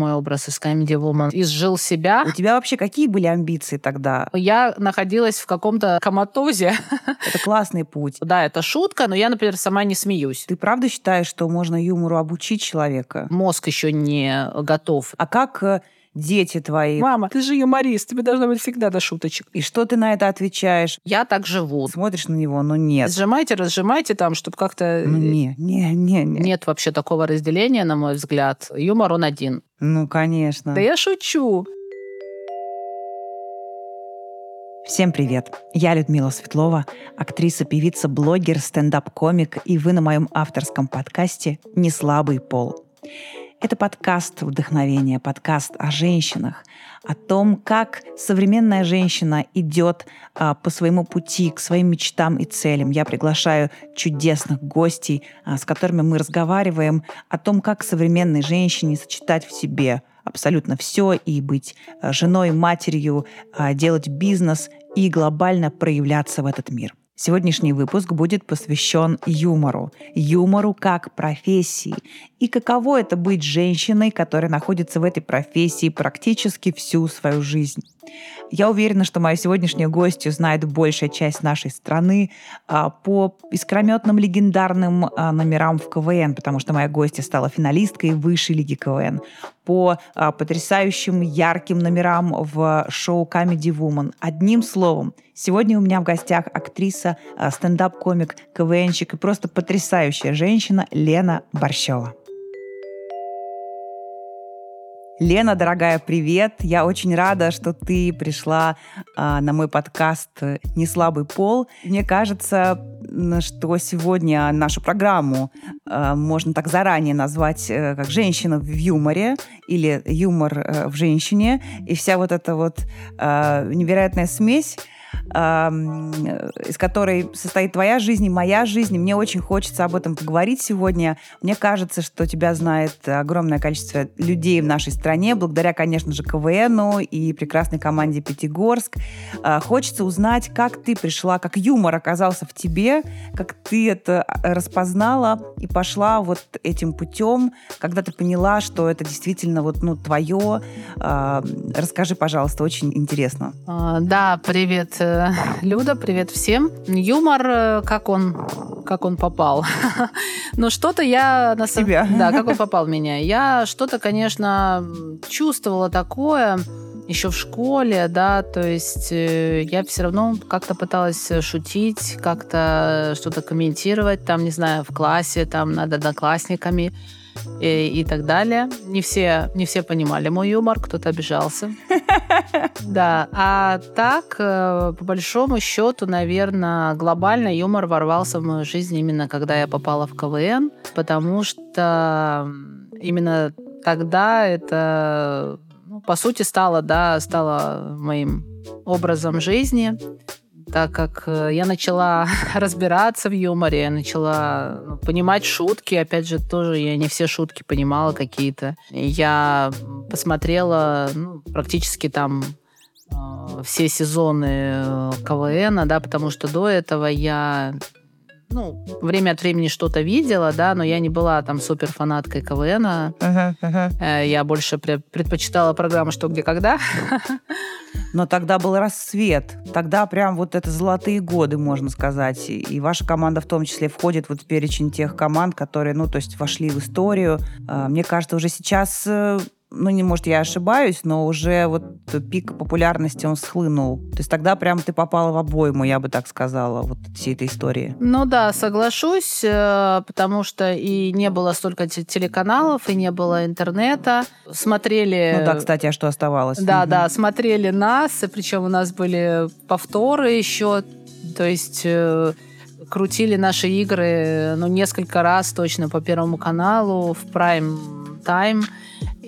[0.00, 2.24] мой образ из Comedy Woman, изжил себя.
[2.26, 4.28] У тебя вообще какие были амбиции тогда?
[4.32, 6.74] Я находилась в каком-то коматозе.
[7.26, 8.16] Это классный путь.
[8.20, 10.46] Да, это шутка, но я, например, сама не смеюсь.
[10.48, 13.26] Ты правда считаешь, что можно юмору обучить человека?
[13.30, 15.14] Мозг еще не готов.
[15.18, 15.82] А как э,
[16.14, 17.00] дети твои.
[17.00, 19.46] Мама, ты же юморист, тебе должно быть всегда до шуточек.
[19.52, 20.98] И что ты на это отвечаешь?
[21.04, 21.86] Я так живу.
[21.88, 23.12] Смотришь на него, но нет.
[23.12, 25.04] Сжимайте, разжимайте там, чтобы как-то...
[25.06, 26.40] Ну, не, не, не, не.
[26.40, 28.70] Нет вообще такого разделения, на мой взгляд.
[28.74, 29.62] Юмор он один.
[29.78, 30.74] Ну, конечно.
[30.74, 31.66] Да я шучу.
[34.86, 35.52] Всем привет!
[35.72, 36.84] Я Людмила Светлова,
[37.16, 42.84] актриса, певица, блогер, стендап-комик, и вы на моем авторском подкасте «Неслабый пол».
[43.62, 46.64] Это подкаст вдохновения, подкаст о женщинах,
[47.06, 52.90] о том, как современная женщина идет а, по своему пути к своим мечтам и целям.
[52.90, 59.46] Я приглашаю чудесных гостей, а, с которыми мы разговариваем о том, как современной женщине сочетать
[59.46, 66.42] в себе абсолютно все и быть а, женой, матерью, а, делать бизнес и глобально проявляться
[66.42, 66.94] в этот мир.
[67.22, 69.92] Сегодняшний выпуск будет посвящен юмору.
[70.14, 71.94] Юмору как профессии.
[72.38, 77.82] И каково это быть женщиной, которая находится в этой профессии практически всю свою жизнь.
[78.50, 82.30] Я уверена, что мою сегодняшнюю гостью знает большая часть нашей страны
[82.66, 88.56] а, по искрометным легендарным а, номерам в КВН, потому что моя гостья стала финалисткой высшей
[88.56, 89.20] лиги КВН,
[89.64, 94.12] по а, потрясающим ярким номерам в шоу Comedy Woman.
[94.18, 97.16] Одним словом, сегодня у меня в гостях актриса,
[97.50, 102.14] стендап-комик, КВНщик и просто потрясающая женщина Лена Борщева.
[105.20, 106.54] Лена, дорогая, привет!
[106.60, 108.78] Я очень рада, что ты пришла
[109.14, 110.30] а, на мой подкаст
[110.74, 111.68] «Не слабый пол».
[111.84, 112.82] Мне кажется,
[113.40, 115.52] что сегодня нашу программу
[115.86, 119.36] а, можно так заранее назвать э, как «Женщина в юморе»
[119.68, 121.62] или «Юмор э, в женщине».
[121.86, 122.86] И вся вот эта вот
[123.18, 124.78] а, невероятная смесь
[125.30, 128.98] из которой состоит твоя жизнь и моя жизнь.
[128.98, 131.16] Мне очень хочется об этом поговорить сегодня.
[131.42, 137.00] Мне кажется, что тебя знает огромное количество людей в нашей стране, благодаря, конечно же, КВНу
[137.00, 138.96] и прекрасной команде «Пятигорск».
[139.42, 143.02] А, хочется узнать, как ты пришла, как юмор оказался в тебе,
[143.34, 149.04] как ты это а, распознала и пошла вот этим путем, когда ты поняла, что это
[149.04, 150.62] действительно вот, ну, твое.
[150.98, 151.42] А,
[151.74, 153.52] расскажи, пожалуйста, очень интересно.
[154.00, 154.99] Да, привет,
[155.62, 156.70] Люда, привет всем.
[156.86, 158.36] Юмор, э, как он,
[158.84, 159.64] как он попал.
[160.56, 161.54] Но что-то я...
[161.56, 162.06] На себя.
[162.18, 163.16] Да, как он попал в меня.
[163.16, 164.84] Я что-то, конечно,
[165.26, 166.58] чувствовала такое
[167.08, 173.40] еще в школе, да, то есть э, я все равно как-то пыталась шутить, как-то что-то
[173.40, 176.92] комментировать, там, не знаю, в классе, там, над одноклассниками
[177.60, 178.68] и, и так далее.
[178.86, 181.70] Не все, не все понимали мой юмор, кто-то обижался.
[182.82, 189.28] Да, а так, э, по большому счету, наверное, глобально юмор ворвался в мою жизнь именно
[189.28, 192.50] когда я попала в КВН, потому что
[193.00, 193.52] именно
[193.84, 198.44] тогда это, ну, по сути, стало, да, стало моим
[198.84, 199.96] образом жизни
[200.72, 205.94] так как э, я начала разбираться в юморе, я начала ну, понимать шутки.
[205.94, 208.76] Опять же, тоже я не все шутки понимала какие-то.
[208.90, 209.70] Я
[210.10, 212.44] посмотрела ну, практически там
[213.10, 217.74] э, все сезоны э, КВН, да, потому что до этого я
[218.50, 222.86] ну, время от времени что-то видела, да, но я не была там супер фанаткой КВН.
[222.86, 224.26] Uh-huh, uh-huh.
[224.26, 226.78] Я больше предпочитала программу «Что, где, когда».
[228.12, 229.56] Но тогда был рассвет.
[229.72, 232.50] Тогда прям вот это золотые годы, можно сказать.
[232.50, 236.16] И ваша команда в том числе входит вот в перечень тех команд, которые, ну, то
[236.16, 237.38] есть вошли в историю.
[237.68, 239.38] А, мне кажется, уже сейчас э,
[239.72, 241.82] ну, не может, я ошибаюсь, но уже вот
[242.30, 243.98] пик популярности он схлынул.
[244.12, 247.46] То есть тогда прям ты попала в обойму, я бы так сказала, вот всей этой
[247.46, 247.94] истории.
[248.00, 254.24] Ну да, соглашусь, э, потому что и не было столько телеканалов, и не было интернета.
[254.50, 255.36] Смотрели...
[255.38, 256.58] Ну да, кстати, а что оставалось?
[256.58, 256.90] Да, угу.
[256.90, 260.82] да, смотрели нас, причем у нас были повторы еще,
[261.36, 262.32] то есть э,
[262.88, 268.64] крутили наши игры ну, несколько раз точно по Первому каналу в прайм тайм.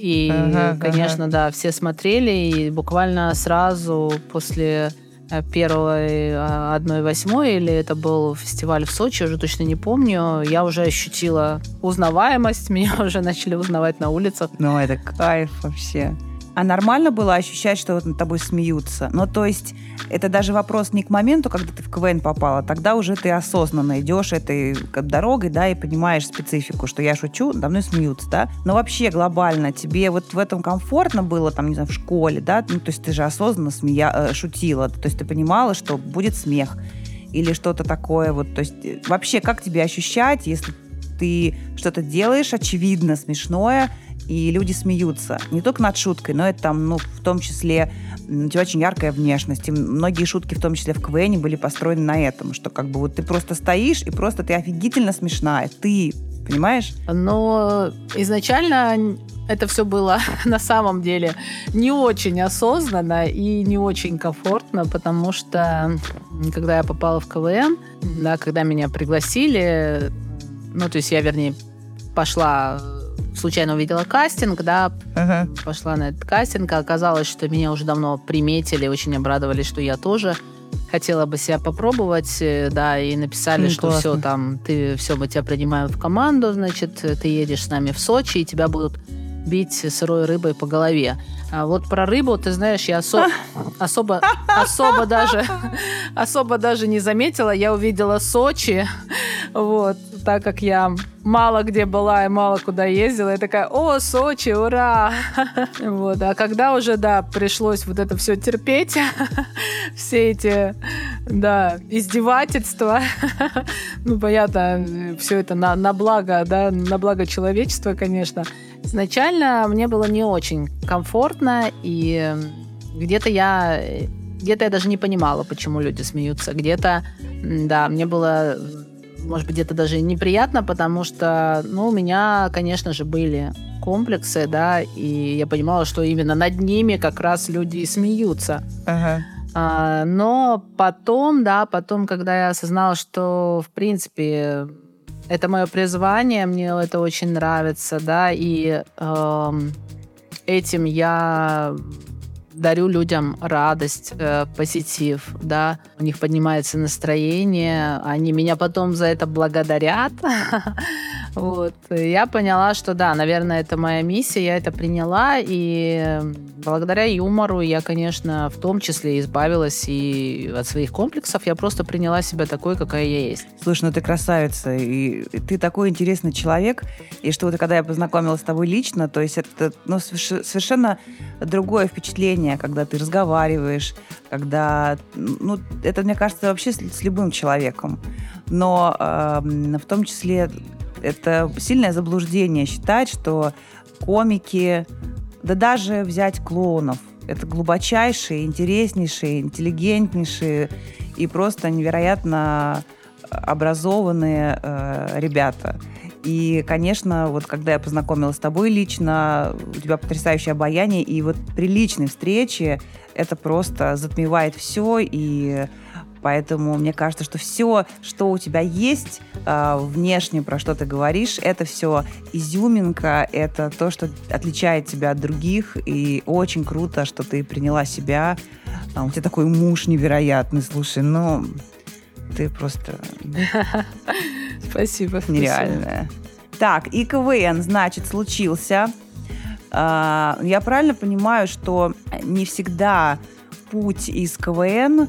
[0.03, 1.33] И, ага, конечно, ага.
[1.33, 4.91] да, все смотрели, и буквально сразу после
[5.31, 10.43] э, первой а, одной восьмой, или это был фестиваль в Сочи, уже точно не помню,
[10.43, 14.51] я уже ощутила узнаваемость, меня уже начали узнавать на улицах.
[14.59, 16.17] Ну, это кайф вообще.
[16.55, 19.09] А нормально было ощущать, что вот над тобой смеются?
[19.13, 19.75] Ну, то есть
[20.11, 24.01] это даже вопрос не к моменту, когда ты в КВН попала, тогда уже ты осознанно
[24.01, 28.51] идешь этой дорогой, да, и понимаешь специфику, что я шучу, надо мной смеются, да.
[28.65, 32.65] Но вообще глобально тебе вот в этом комфортно было, там, не знаю, в школе, да,
[32.69, 34.13] ну, то есть ты же осознанно смея...
[34.15, 36.77] Э, шутила, то есть ты понимала, что будет смех
[37.33, 40.75] или что-то такое, вот, то есть э, вообще как тебе ощущать, если
[41.19, 43.91] ты что-то делаешь, очевидно, смешное,
[44.29, 45.39] и люди смеются.
[45.51, 47.93] Не только над шуткой, но это там, ну, в том числе,
[48.29, 49.69] у тебя очень яркая внешность.
[49.69, 53.01] И многие шутки, в том числе в КВН, были построены на этом, что как бы
[53.01, 55.69] вот ты просто стоишь, и просто ты офигительно смешная.
[55.69, 56.13] Ты,
[56.47, 56.95] понимаешь?
[57.07, 59.17] Но изначально
[59.49, 61.35] это все было на самом деле
[61.75, 65.99] не очень осознанно и не очень комфортно, потому что
[66.53, 67.77] когда я попала в КВН,
[68.23, 70.11] да, когда меня пригласили,
[70.75, 71.55] ну, то есть я, вернее,
[72.15, 72.81] пошла
[73.37, 75.49] случайно увидела кастинг, да, ага.
[75.65, 79.97] пошла на этот кастинг, а оказалось, что меня уже давно приметили, очень обрадовались, что я
[79.97, 80.37] тоже
[80.91, 84.01] хотела бы себя попробовать, э, да, и написали, mm, что классно.
[84.01, 87.99] все там, ты все, мы тебя принимаем в команду, значит, ты едешь с нами в
[87.99, 88.99] Сочи, и тебя будут
[89.47, 91.19] бить сырой рыбой по голове.
[91.51, 93.31] А вот про рыбу, ты знаешь, я осо-
[93.79, 95.45] особо, особо даже,
[96.15, 97.51] особо даже не заметила.
[97.51, 98.87] Я увидела Сочи,
[99.53, 104.51] вот, так как я мало где была и мало куда ездила, я такая, о, Сочи,
[104.51, 105.13] ура!
[105.81, 108.97] Вот, а когда уже, да, пришлось вот это все терпеть,
[109.97, 110.75] все эти,
[111.27, 113.01] да, издевательства,
[114.05, 118.45] ну, понятно, все это на, на благо, да, на благо человечества, конечно.
[118.85, 122.35] Изначально мне было не очень комфортно, и
[122.97, 123.81] где-то я
[124.43, 126.53] где-то я даже не понимала, почему люди смеются.
[126.53, 127.05] Где-то,
[127.45, 128.57] да, мне было
[129.25, 134.81] может быть, где-то даже неприятно, потому что, ну, у меня, конечно же, были комплексы, да,
[134.81, 138.63] и я понимала, что именно над ними как раз люди и смеются.
[138.87, 139.25] Ага.
[139.55, 144.69] А, но потом, да, потом, когда я осознала, что, в принципе,
[145.29, 149.53] это мое призвание, мне это очень нравится, да, и э,
[150.47, 151.75] этим я
[152.63, 159.27] дарю людям радость, э, позитив, да, у них поднимается настроение, они меня потом за это
[159.27, 160.13] благодарят.
[161.35, 161.75] Вот.
[161.91, 166.21] Я поняла, что да, наверное, это моя миссия, я это приняла, и
[166.63, 172.23] благодаря юмору я, конечно, в том числе избавилась и от своих комплексов, я просто приняла
[172.23, 173.47] себя такой, какая я есть.
[173.63, 176.85] Слушай, ну ты красавица, и ты такой интересный человек,
[177.23, 180.99] и что вот когда я познакомилась с тобой лично, то есть это ну, совершенно
[181.41, 183.95] другое впечатление, когда ты разговариваешь,
[184.31, 188.01] когда, ну, это, мне кажется, вообще с, с любым человеком.
[188.49, 189.41] Но э,
[189.79, 190.51] в том числе
[191.03, 193.53] это сильное заблуждение считать, что
[194.01, 194.87] комики,
[195.43, 200.69] да даже взять клоунов, это глубочайшие, интереснейшие, интеллигентнейшие
[201.17, 202.85] и просто невероятно
[203.31, 205.79] образованные э, ребята.
[206.25, 211.37] И, конечно, вот когда я познакомилась с тобой лично, у тебя потрясающее обаяние, и вот
[211.57, 212.81] при личной встрече
[213.15, 215.67] это просто затмевает все, и
[216.23, 221.39] Поэтому мне кажется, что все, что у тебя есть э, внешне, про что ты говоришь,
[221.43, 225.77] это все изюминка, это то, что отличает тебя от других.
[225.85, 228.37] И очень круто, что ты приняла себя.
[228.95, 231.45] А, у тебя такой муж невероятный, слушай, ну,
[232.37, 232.99] ты просто...
[234.71, 235.21] Спасибо.
[235.29, 236.09] Нереальная.
[236.59, 238.87] Так, и КВН, значит, случился.
[239.71, 243.19] А, я правильно понимаю, что не всегда
[243.71, 245.07] путь из КВН э,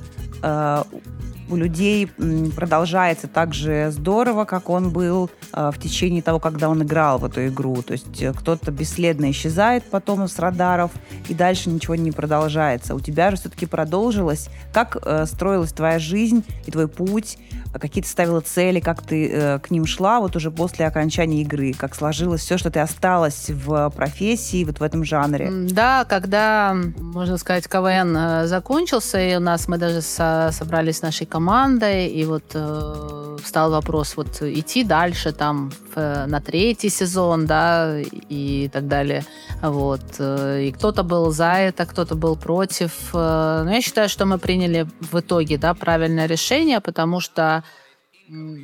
[1.50, 2.08] у людей
[2.56, 7.26] продолжается так же здорово, как он был э, в течение того, когда он играл в
[7.26, 7.82] эту игру.
[7.82, 10.92] То есть э, кто-то бесследно исчезает потом с радаров,
[11.28, 12.96] и дальше ничего не продолжается.
[12.96, 14.50] У тебя же все-таки продолжилось.
[14.74, 17.38] Как э, строилась твоя жизнь и твой путь?
[17.80, 21.74] Какие ты ставила цели, как ты э, к ним шла вот уже после окончания игры?
[21.74, 25.50] Как сложилось все, что ты осталась в профессии, вот в этом жанре?
[25.52, 31.02] Да, когда, можно сказать, КВН э, закончился, и у нас мы даже со собрались с
[31.02, 36.90] нашей командой, и вот э, встал вопрос вот идти дальше там в, э, на третий
[36.90, 38.00] сезон, да,
[38.30, 39.26] и так далее.
[39.62, 40.02] Вот.
[40.20, 42.92] Э, и кто-то был за это, кто-то был против.
[43.14, 47.63] Но я считаю, что мы приняли в итоге, да, правильное решение, потому что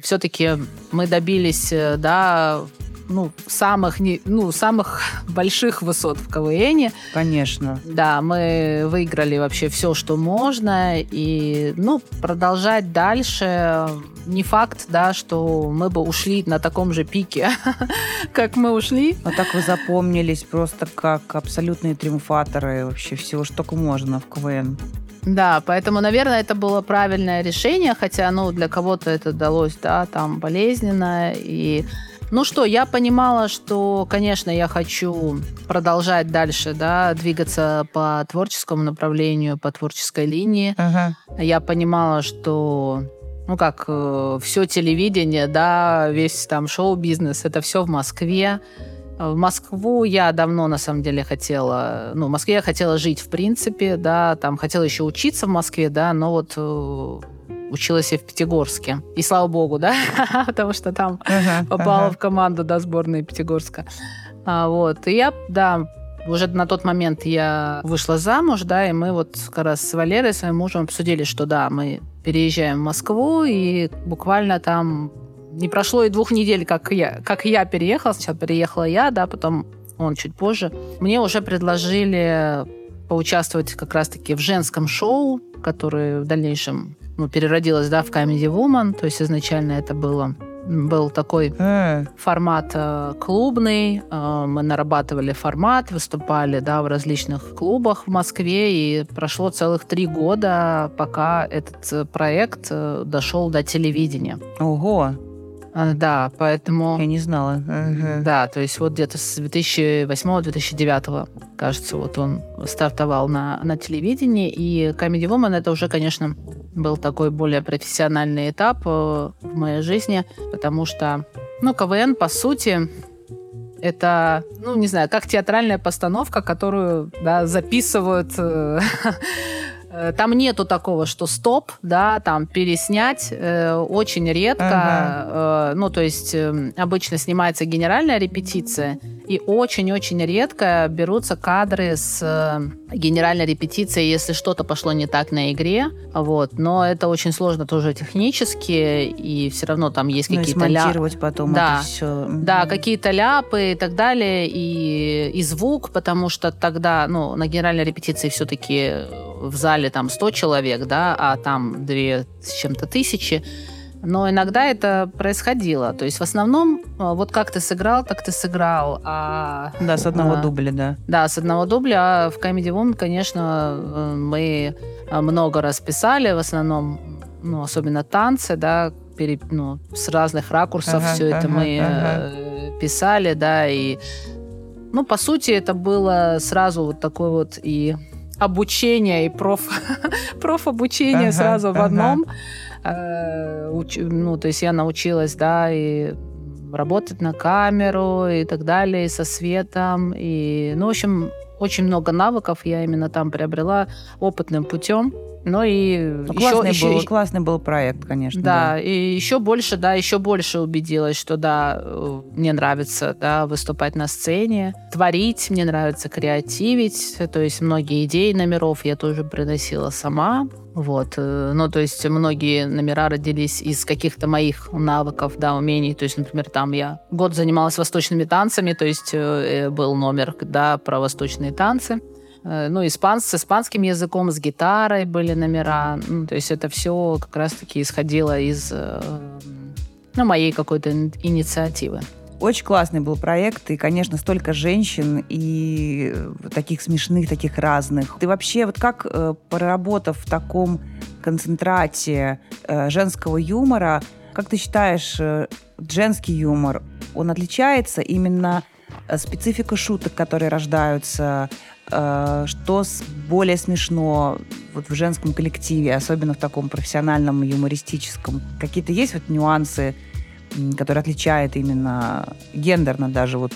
[0.01, 0.51] все-таки
[0.91, 2.61] мы добились, да,
[3.09, 6.91] ну, самых, не, ну, самых больших высот в КВН.
[7.13, 7.79] Конечно.
[7.83, 11.01] Да, мы выиграли вообще все, что можно.
[11.01, 13.89] И, ну, продолжать дальше
[14.25, 17.49] не факт, да, что мы бы ушли на таком же пике,
[18.33, 19.17] как мы ушли.
[19.23, 24.77] А так вы запомнились просто как абсолютные триумфаторы вообще всего, что только можно в КВН.
[25.35, 30.39] Да, поэтому, наверное, это было правильное решение, хотя, ну, для кого-то это далось, да, там,
[30.39, 31.33] болезненно.
[31.35, 31.85] И,
[32.31, 39.57] ну что, я понимала, что, конечно, я хочу продолжать дальше, да, двигаться по творческому направлению,
[39.57, 40.73] по творческой линии.
[40.77, 41.15] Ага.
[41.37, 43.03] Я понимала, что
[43.47, 48.59] ну как, э, все телевидение, да, весь там шоу-бизнес, это все в Москве.
[49.19, 52.13] В Москву я давно, на самом деле, хотела...
[52.15, 55.89] Ну, в Москве я хотела жить, в принципе, да, там хотела еще учиться в Москве,
[55.89, 57.19] да, но вот э,
[57.69, 59.01] училась я в Пятигорске.
[59.17, 59.93] И слава богу, да,
[60.45, 62.13] потому что там Ага, попала ага.
[62.13, 63.85] в команду, да, сборной Пятигорска.
[64.45, 65.05] А, вот.
[65.05, 65.85] И я, да,
[66.25, 70.31] уже на тот момент я вышла замуж, да, и мы вот как раз с Валерой,
[70.31, 75.11] своим мужем, обсудили, что да, мы переезжаем в Москву, и буквально там
[75.59, 78.13] не прошло и двух недель, как я, как я переехала.
[78.13, 79.65] Сначала переехала я, да, потом
[79.97, 80.71] он чуть позже.
[80.99, 82.65] Мне уже предложили
[83.07, 88.93] поучаствовать как раз-таки в женском шоу, которое в дальнейшем ну, переродилось, да, в Comedy Woman.
[88.93, 90.35] То есть изначально это было
[90.69, 94.03] был такой Э, формат э, клубный.
[94.11, 98.71] Э, мы нарабатывали формат, выступали да, в различных клубах в Москве.
[98.71, 104.37] И прошло целых три года, пока этот э, проект э, дошел до телевидения.
[104.59, 105.13] Ого,
[105.73, 106.97] Да, поэтому...
[106.99, 107.63] я не знала.
[107.67, 108.21] Ага.
[108.23, 114.89] Да, то есть вот где-то с 2008-2009, кажется, вот он стартовал на, на телевидении, и
[114.89, 116.35] Comedy Woman это уже, конечно,
[116.75, 118.89] был такой более профессиональный этап э,
[119.41, 121.25] в моей жизни, потому что,
[121.61, 122.89] ну, КВН, по сути,
[123.81, 128.33] это, ну, не знаю, как театральная постановка, которую, да, записывают...
[129.99, 135.71] э, э, Там нету такого, что стоп, да, там переснять э, очень редко.
[135.71, 142.19] э, ну, то есть э, обычно снимается генеральная репетиция, и очень-очень редко берутся кадры с
[142.21, 145.87] э, генеральной репетицией, если что-то пошло не так на игре.
[146.13, 146.57] Вот.
[146.57, 151.19] Но это очень сложно тоже технически, и все равно там есть Ну какие-то ля- смонтировать
[151.19, 151.77] потом Да.
[151.79, 152.25] это все.
[152.29, 157.83] да, какие-то ляпы и так далее, и, и звук, потому что тогда, ну, на генеральной
[157.83, 158.93] репетиции все-таки
[159.39, 161.95] в зале там 100 человек, да, а там 2
[162.41, 163.43] с чем-то тысячи.
[164.01, 165.93] Но иногда это происходило.
[165.93, 169.01] То есть в основном э, вот как ты сыграл, так ты сыграл.
[169.03, 170.95] А, Да, с одного а, дубля, да.
[171.07, 172.25] да, с одного дубля.
[172.25, 174.75] А в Comedy Woman, конечно, э, мы
[175.11, 176.99] э, много раз писали, в основном,
[177.43, 182.79] ну, особенно танцы, да, пере- ну, с разных ракурсов Ага, все это ага, мы э,
[182.79, 183.97] писали, да, и,
[184.93, 187.97] ну, по сути, это было сразу вот такое вот и
[188.39, 189.61] обучение, и проф,
[190.41, 191.85] профобучение Ага, сразу в ага.
[191.85, 192.25] одном.
[192.83, 196.13] Э, уч- ну, то есть я научилась, да, и
[196.71, 200.13] работать на камеру и так далее, и со светом.
[200.15, 203.87] И, ну, в общем, очень много навыков я именно там приобрела
[204.19, 205.13] опытным путем.
[205.45, 208.41] Ну и Ну, еще, классный, еще- был, классный был проект, конечно.
[208.41, 211.81] да, и еще больше, да, еще больше убедилась, что да,
[212.35, 218.83] мне нравится, да, выступать на сцене, творить, мне нравится креативить, то есть многие идеи номеров
[218.85, 224.71] я тоже приносила сама, вот, э, ну, то есть многие номера родились из каких-то моих
[224.71, 229.17] навыков, да, умений, то есть, например, там я год занималась восточными танцами, то есть э,
[229.17, 231.99] э, был номер, да, про восточные танцы,
[232.43, 235.99] ну, испан, с испанским языком, с гитарой были номера.
[236.07, 239.01] Ну, то есть это все как раз-таки исходило из э,
[240.15, 242.01] ну, моей какой-то ин- инициативы.
[242.39, 248.17] Очень классный был проект, и, конечно, столько женщин и э, таких смешных, таких разных.
[248.17, 250.79] Ты вообще, вот как, э, проработав в таком
[251.21, 254.01] концентрате э, женского юмора,
[254.33, 256.81] как ты считаешь, э, женский юмор,
[257.13, 258.63] он отличается именно
[259.09, 264.37] э, специфика шуток, которые рождаются, э, что с- более смешно
[264.73, 268.41] вот в женском коллективе, особенно в таком профессиональном юмористическом?
[268.59, 269.95] Какие-то есть вот нюансы,
[270.57, 273.53] м, который отличает именно гендерно даже вот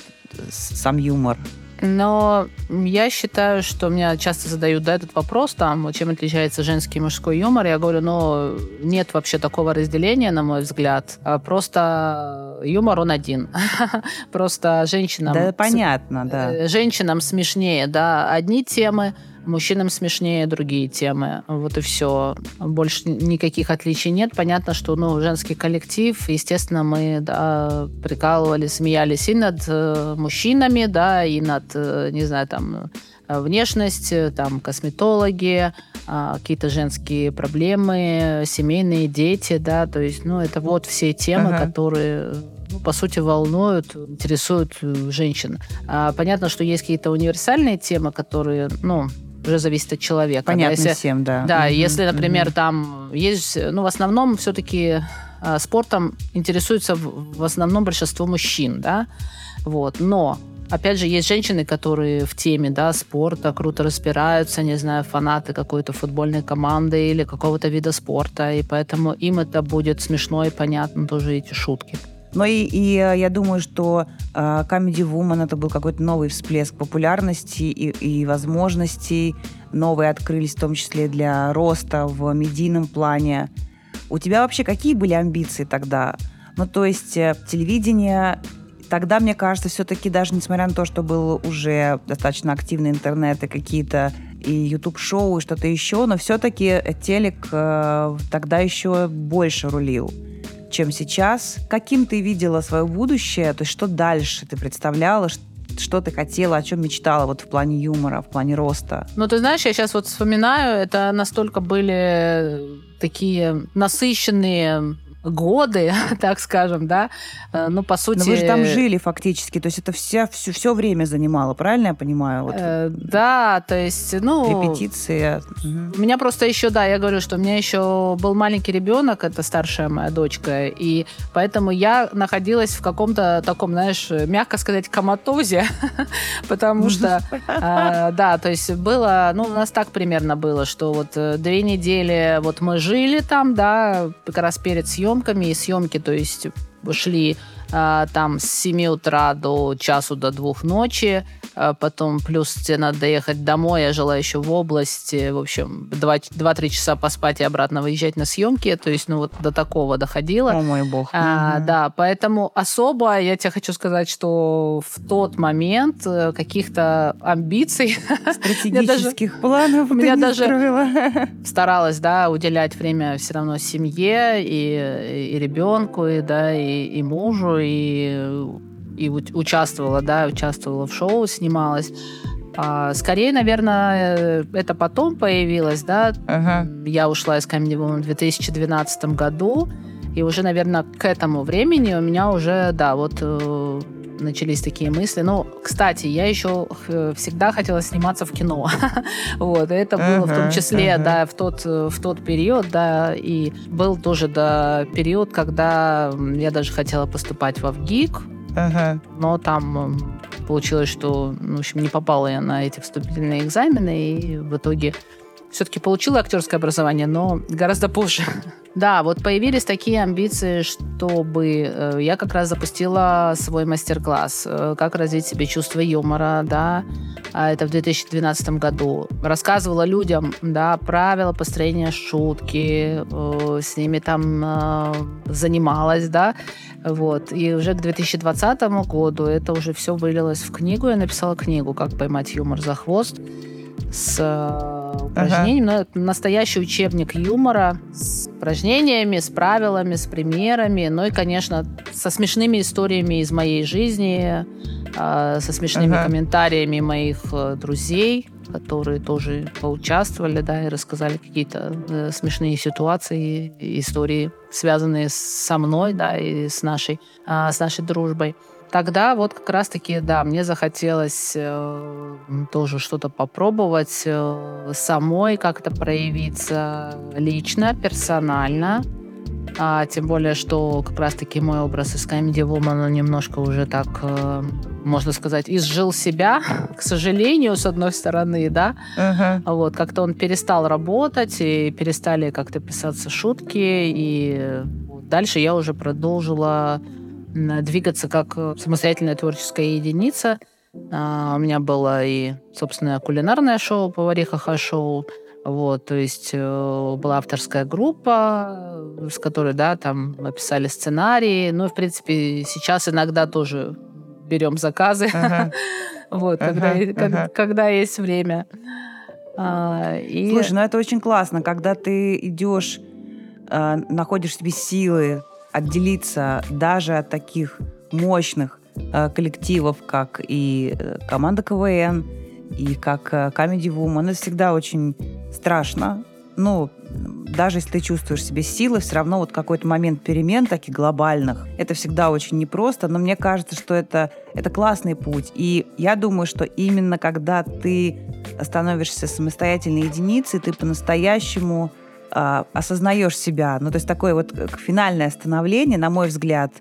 [0.50, 1.38] с- сам юмор.
[1.86, 7.02] Но я считаю, что меня часто задают да, этот вопрос, там, чем отличается женский и
[7.02, 7.66] мужской юмор.
[7.66, 11.20] Я говорю, ну, нет вообще такого разделения, на мой взгляд.
[11.26, 13.50] А Просто юмор, он один.
[14.32, 15.34] Просто женщинам...
[15.34, 16.54] да, понятно, да.
[16.54, 19.14] Э, Женщинам смешнее, да, одни темы,
[19.46, 21.44] мужчинам смешнее другие темы.
[21.48, 22.36] Вот и все.
[22.60, 24.32] Больше никаких отличий нет.
[24.36, 31.26] Понятно, что ну, женский коллектив, естественно, мы да, прикалывались, смеялись и над э, мужчинами, да,
[31.26, 32.92] и над, э, не знаю, там,
[33.28, 35.74] внешность, там, косметологи,
[36.06, 41.66] а, какие-то женские проблемы, семейные дети, да, то есть, ну, это вот все темы, ага.
[41.66, 42.34] которые
[42.74, 45.60] ну, по сути, волнуют, интересуют э, женщин.
[45.88, 49.08] А, понятно, что есть какие-то универсальные темы, которые, ну,
[49.48, 50.46] уже зависит от человека.
[50.46, 51.46] Понятно да, если, всем, да.
[51.46, 55.02] Да, угу, если, например, там есть, ну, в основном все-таки
[55.42, 59.08] а, спортом интересуется в, в основном большинство мужчин, да,
[59.66, 60.38] вот, но
[60.70, 65.94] Опять же, есть женщины, которые в теме да, спорта круто разбираются, не знаю, фанаты какой-то
[65.94, 71.36] футбольной команды или какого-то вида спорта, и поэтому им это будет смешно и понятно тоже
[71.36, 71.98] эти шутки.
[72.36, 76.76] Но и, и э, я думаю, что э, Comedy Woman это был какой-то новый всплеск
[76.76, 79.36] популярности и, и возможностей.
[79.72, 83.50] Новые открылись в том числе для роста в медийном плане.
[84.10, 86.16] У тебя вообще какие были амбиции тогда?
[86.58, 88.42] Ну, то есть э, телевидение
[88.90, 93.48] тогда, мне кажется, все-таки даже несмотря на то, что был уже достаточно активный интернет и
[93.48, 100.12] какие-то и YouTube-шоу, и что-то еще, но все-таки телек э, тогда еще больше рулил
[100.74, 101.58] чем сейчас.
[101.70, 103.54] Каким ты видела свое будущее?
[103.54, 105.30] То есть что дальше ты представляла?
[105.80, 109.08] Что ты хотела, о чем мечтала вот в плане юмора, в плане роста?
[109.16, 116.88] Ну, ты знаешь, я сейчас вот вспоминаю, это настолько были такие насыщенные годы, так скажем,
[116.88, 117.10] да,
[117.52, 118.20] э, ну, по сути...
[118.20, 121.88] Но вы же там жили фактически, то есть это вся, все, все время занимало, правильно
[121.88, 122.44] я понимаю?
[122.44, 122.56] Вот.
[122.58, 124.64] Э, да, то есть, ну...
[124.64, 125.42] Репетиции.
[125.64, 129.44] У меня просто еще, да, я говорю, что у меня еще был маленький ребенок, это
[129.44, 135.66] старшая моя дочка, и поэтому я находилась в каком-то таком, знаешь, мягко сказать, коматозе,
[136.48, 141.12] потому что, э, да, то есть было, ну, у нас так примерно было, что вот
[141.14, 146.12] две недели вот мы жили там, да, как раз перед съемкой, съемками, и съемки, то
[146.12, 146.48] есть
[146.92, 147.36] шли
[147.74, 151.26] там с 7 утра до часу до двух ночи,
[151.56, 156.70] а потом плюс тебе надо доехать домой, я жила еще в области, в общем, 2-3
[156.70, 160.52] часа поспать и обратно выезжать на съемки, то есть, ну, вот до такого доходило.
[160.52, 161.10] О мой бог.
[161.14, 161.66] А, угу.
[161.66, 167.98] Да, поэтому особо, я тебе хочу сказать, что в тот момент э, каких-то амбиций...
[168.34, 170.46] Стратегических планов у меня даже
[171.46, 177.58] старалась, да, уделять время все равно семье и, и ребенку, и, да, и, и мужу,
[177.64, 178.46] и,
[178.98, 181.92] и участвовала, да, участвовала в шоу, снималась.
[182.56, 186.14] А, скорее, наверное, это потом появилось, да.
[186.28, 186.70] Ага.
[186.86, 189.70] Я ушла из Comedy Woman в 2012 году,
[190.16, 193.82] и уже, наверное, к этому времени у меня уже, да, вот э,
[194.20, 195.22] начались такие мысли.
[195.22, 196.68] Ну, кстати, я еще
[197.16, 198.70] всегда хотела сниматься в кино.
[199.40, 203.98] вот, это было в том числе, да, в тот, в тот период, да, и был
[203.98, 208.22] тоже, да, период, когда я даже хотела поступать в ВГИК,
[209.18, 214.38] но там получилось, что, ну, в общем, не попала я на эти вступительные экзамены, и
[214.38, 214.94] в итоге
[215.54, 218.24] все-таки получила актерское образование, но гораздо позже.
[218.76, 224.96] Да, вот появились такие амбиции, чтобы э, я как раз запустила свой мастер-класс, э, как
[224.96, 226.84] развить себе чувство юмора, да,
[227.34, 229.08] а это в 2012 году.
[229.22, 236.34] Рассказывала людям, да, правила построения шутки, э, с ними там занималась, да,
[236.84, 237.32] вот.
[237.32, 240.88] И уже к 2020 году это уже все вылилось в книгу.
[240.88, 243.20] Я написала книгу «Как поймать юмор за хвост»
[243.92, 245.70] с упражнениями.
[245.70, 245.88] Ага.
[245.94, 250.88] Но настоящий учебник юмора с упражнениями, с правилами, с примерами.
[250.88, 254.46] Ну и, конечно, со смешными историями из моей жизни,
[254.96, 256.06] а, со смешными ага.
[256.06, 264.32] комментариями моих э, друзей, которые тоже поучаствовали, да, и рассказали какие-то э, смешные ситуации, истории,
[264.52, 268.36] связанные со мной, да, и с нашей, а, с нашей дружбой
[268.74, 272.18] тогда вот как раз-таки, да, мне захотелось э,
[272.52, 278.82] тоже что-то попробовать, э, самой как-то проявиться лично, персонально.
[279.60, 283.88] А, тем более, что как раз-таки мой образ из Comedy Woman, он немножко уже так,
[284.02, 284.44] э,
[284.84, 286.42] можно сказать, изжил себя,
[286.76, 288.76] к сожалению, с одной стороны, да.
[288.98, 289.54] Uh-huh.
[289.54, 294.64] Вот, как-то он перестал работать, и перестали как-то писаться шутки, и
[295.04, 296.82] дальше я уже продолжила
[297.34, 300.40] двигаться как э, самостоятельная творческая единица.
[300.92, 305.06] А, у меня было и, собственно, кулинарное шоу «Повариха Ха-шоу»,
[305.46, 311.52] вот, то есть э, была авторская группа, с которой, да, там написали сценарии.
[311.52, 313.76] Ну, в принципе, сейчас иногда тоже
[314.26, 315.10] берем заказы,
[316.12, 318.46] вот, когда, когда есть время.
[319.36, 320.30] А, и...
[320.30, 322.80] Слушай, ну это очень классно, когда ты идешь,
[323.50, 327.60] э, находишь себе силы отделиться даже от таких
[327.92, 332.06] мощных э, коллективов, как и э, команда КВН,
[332.58, 334.10] и как Comedy Woman.
[334.12, 334.96] Это всегда очень
[335.32, 336.04] страшно.
[336.36, 341.48] Ну, даже если ты чувствуешь себе силы, все равно вот какой-то момент перемен таких глобальных,
[341.58, 345.32] это всегда очень непросто, но мне кажется, что это, это классный путь.
[345.36, 348.00] И я думаю, что именно когда ты
[348.42, 351.72] становишься самостоятельной единицей, ты по-настоящему
[352.14, 353.58] э, осознаешь себя.
[353.60, 354.34] Ну, то есть такое вот
[354.66, 356.52] финальное становление, на мой взгляд,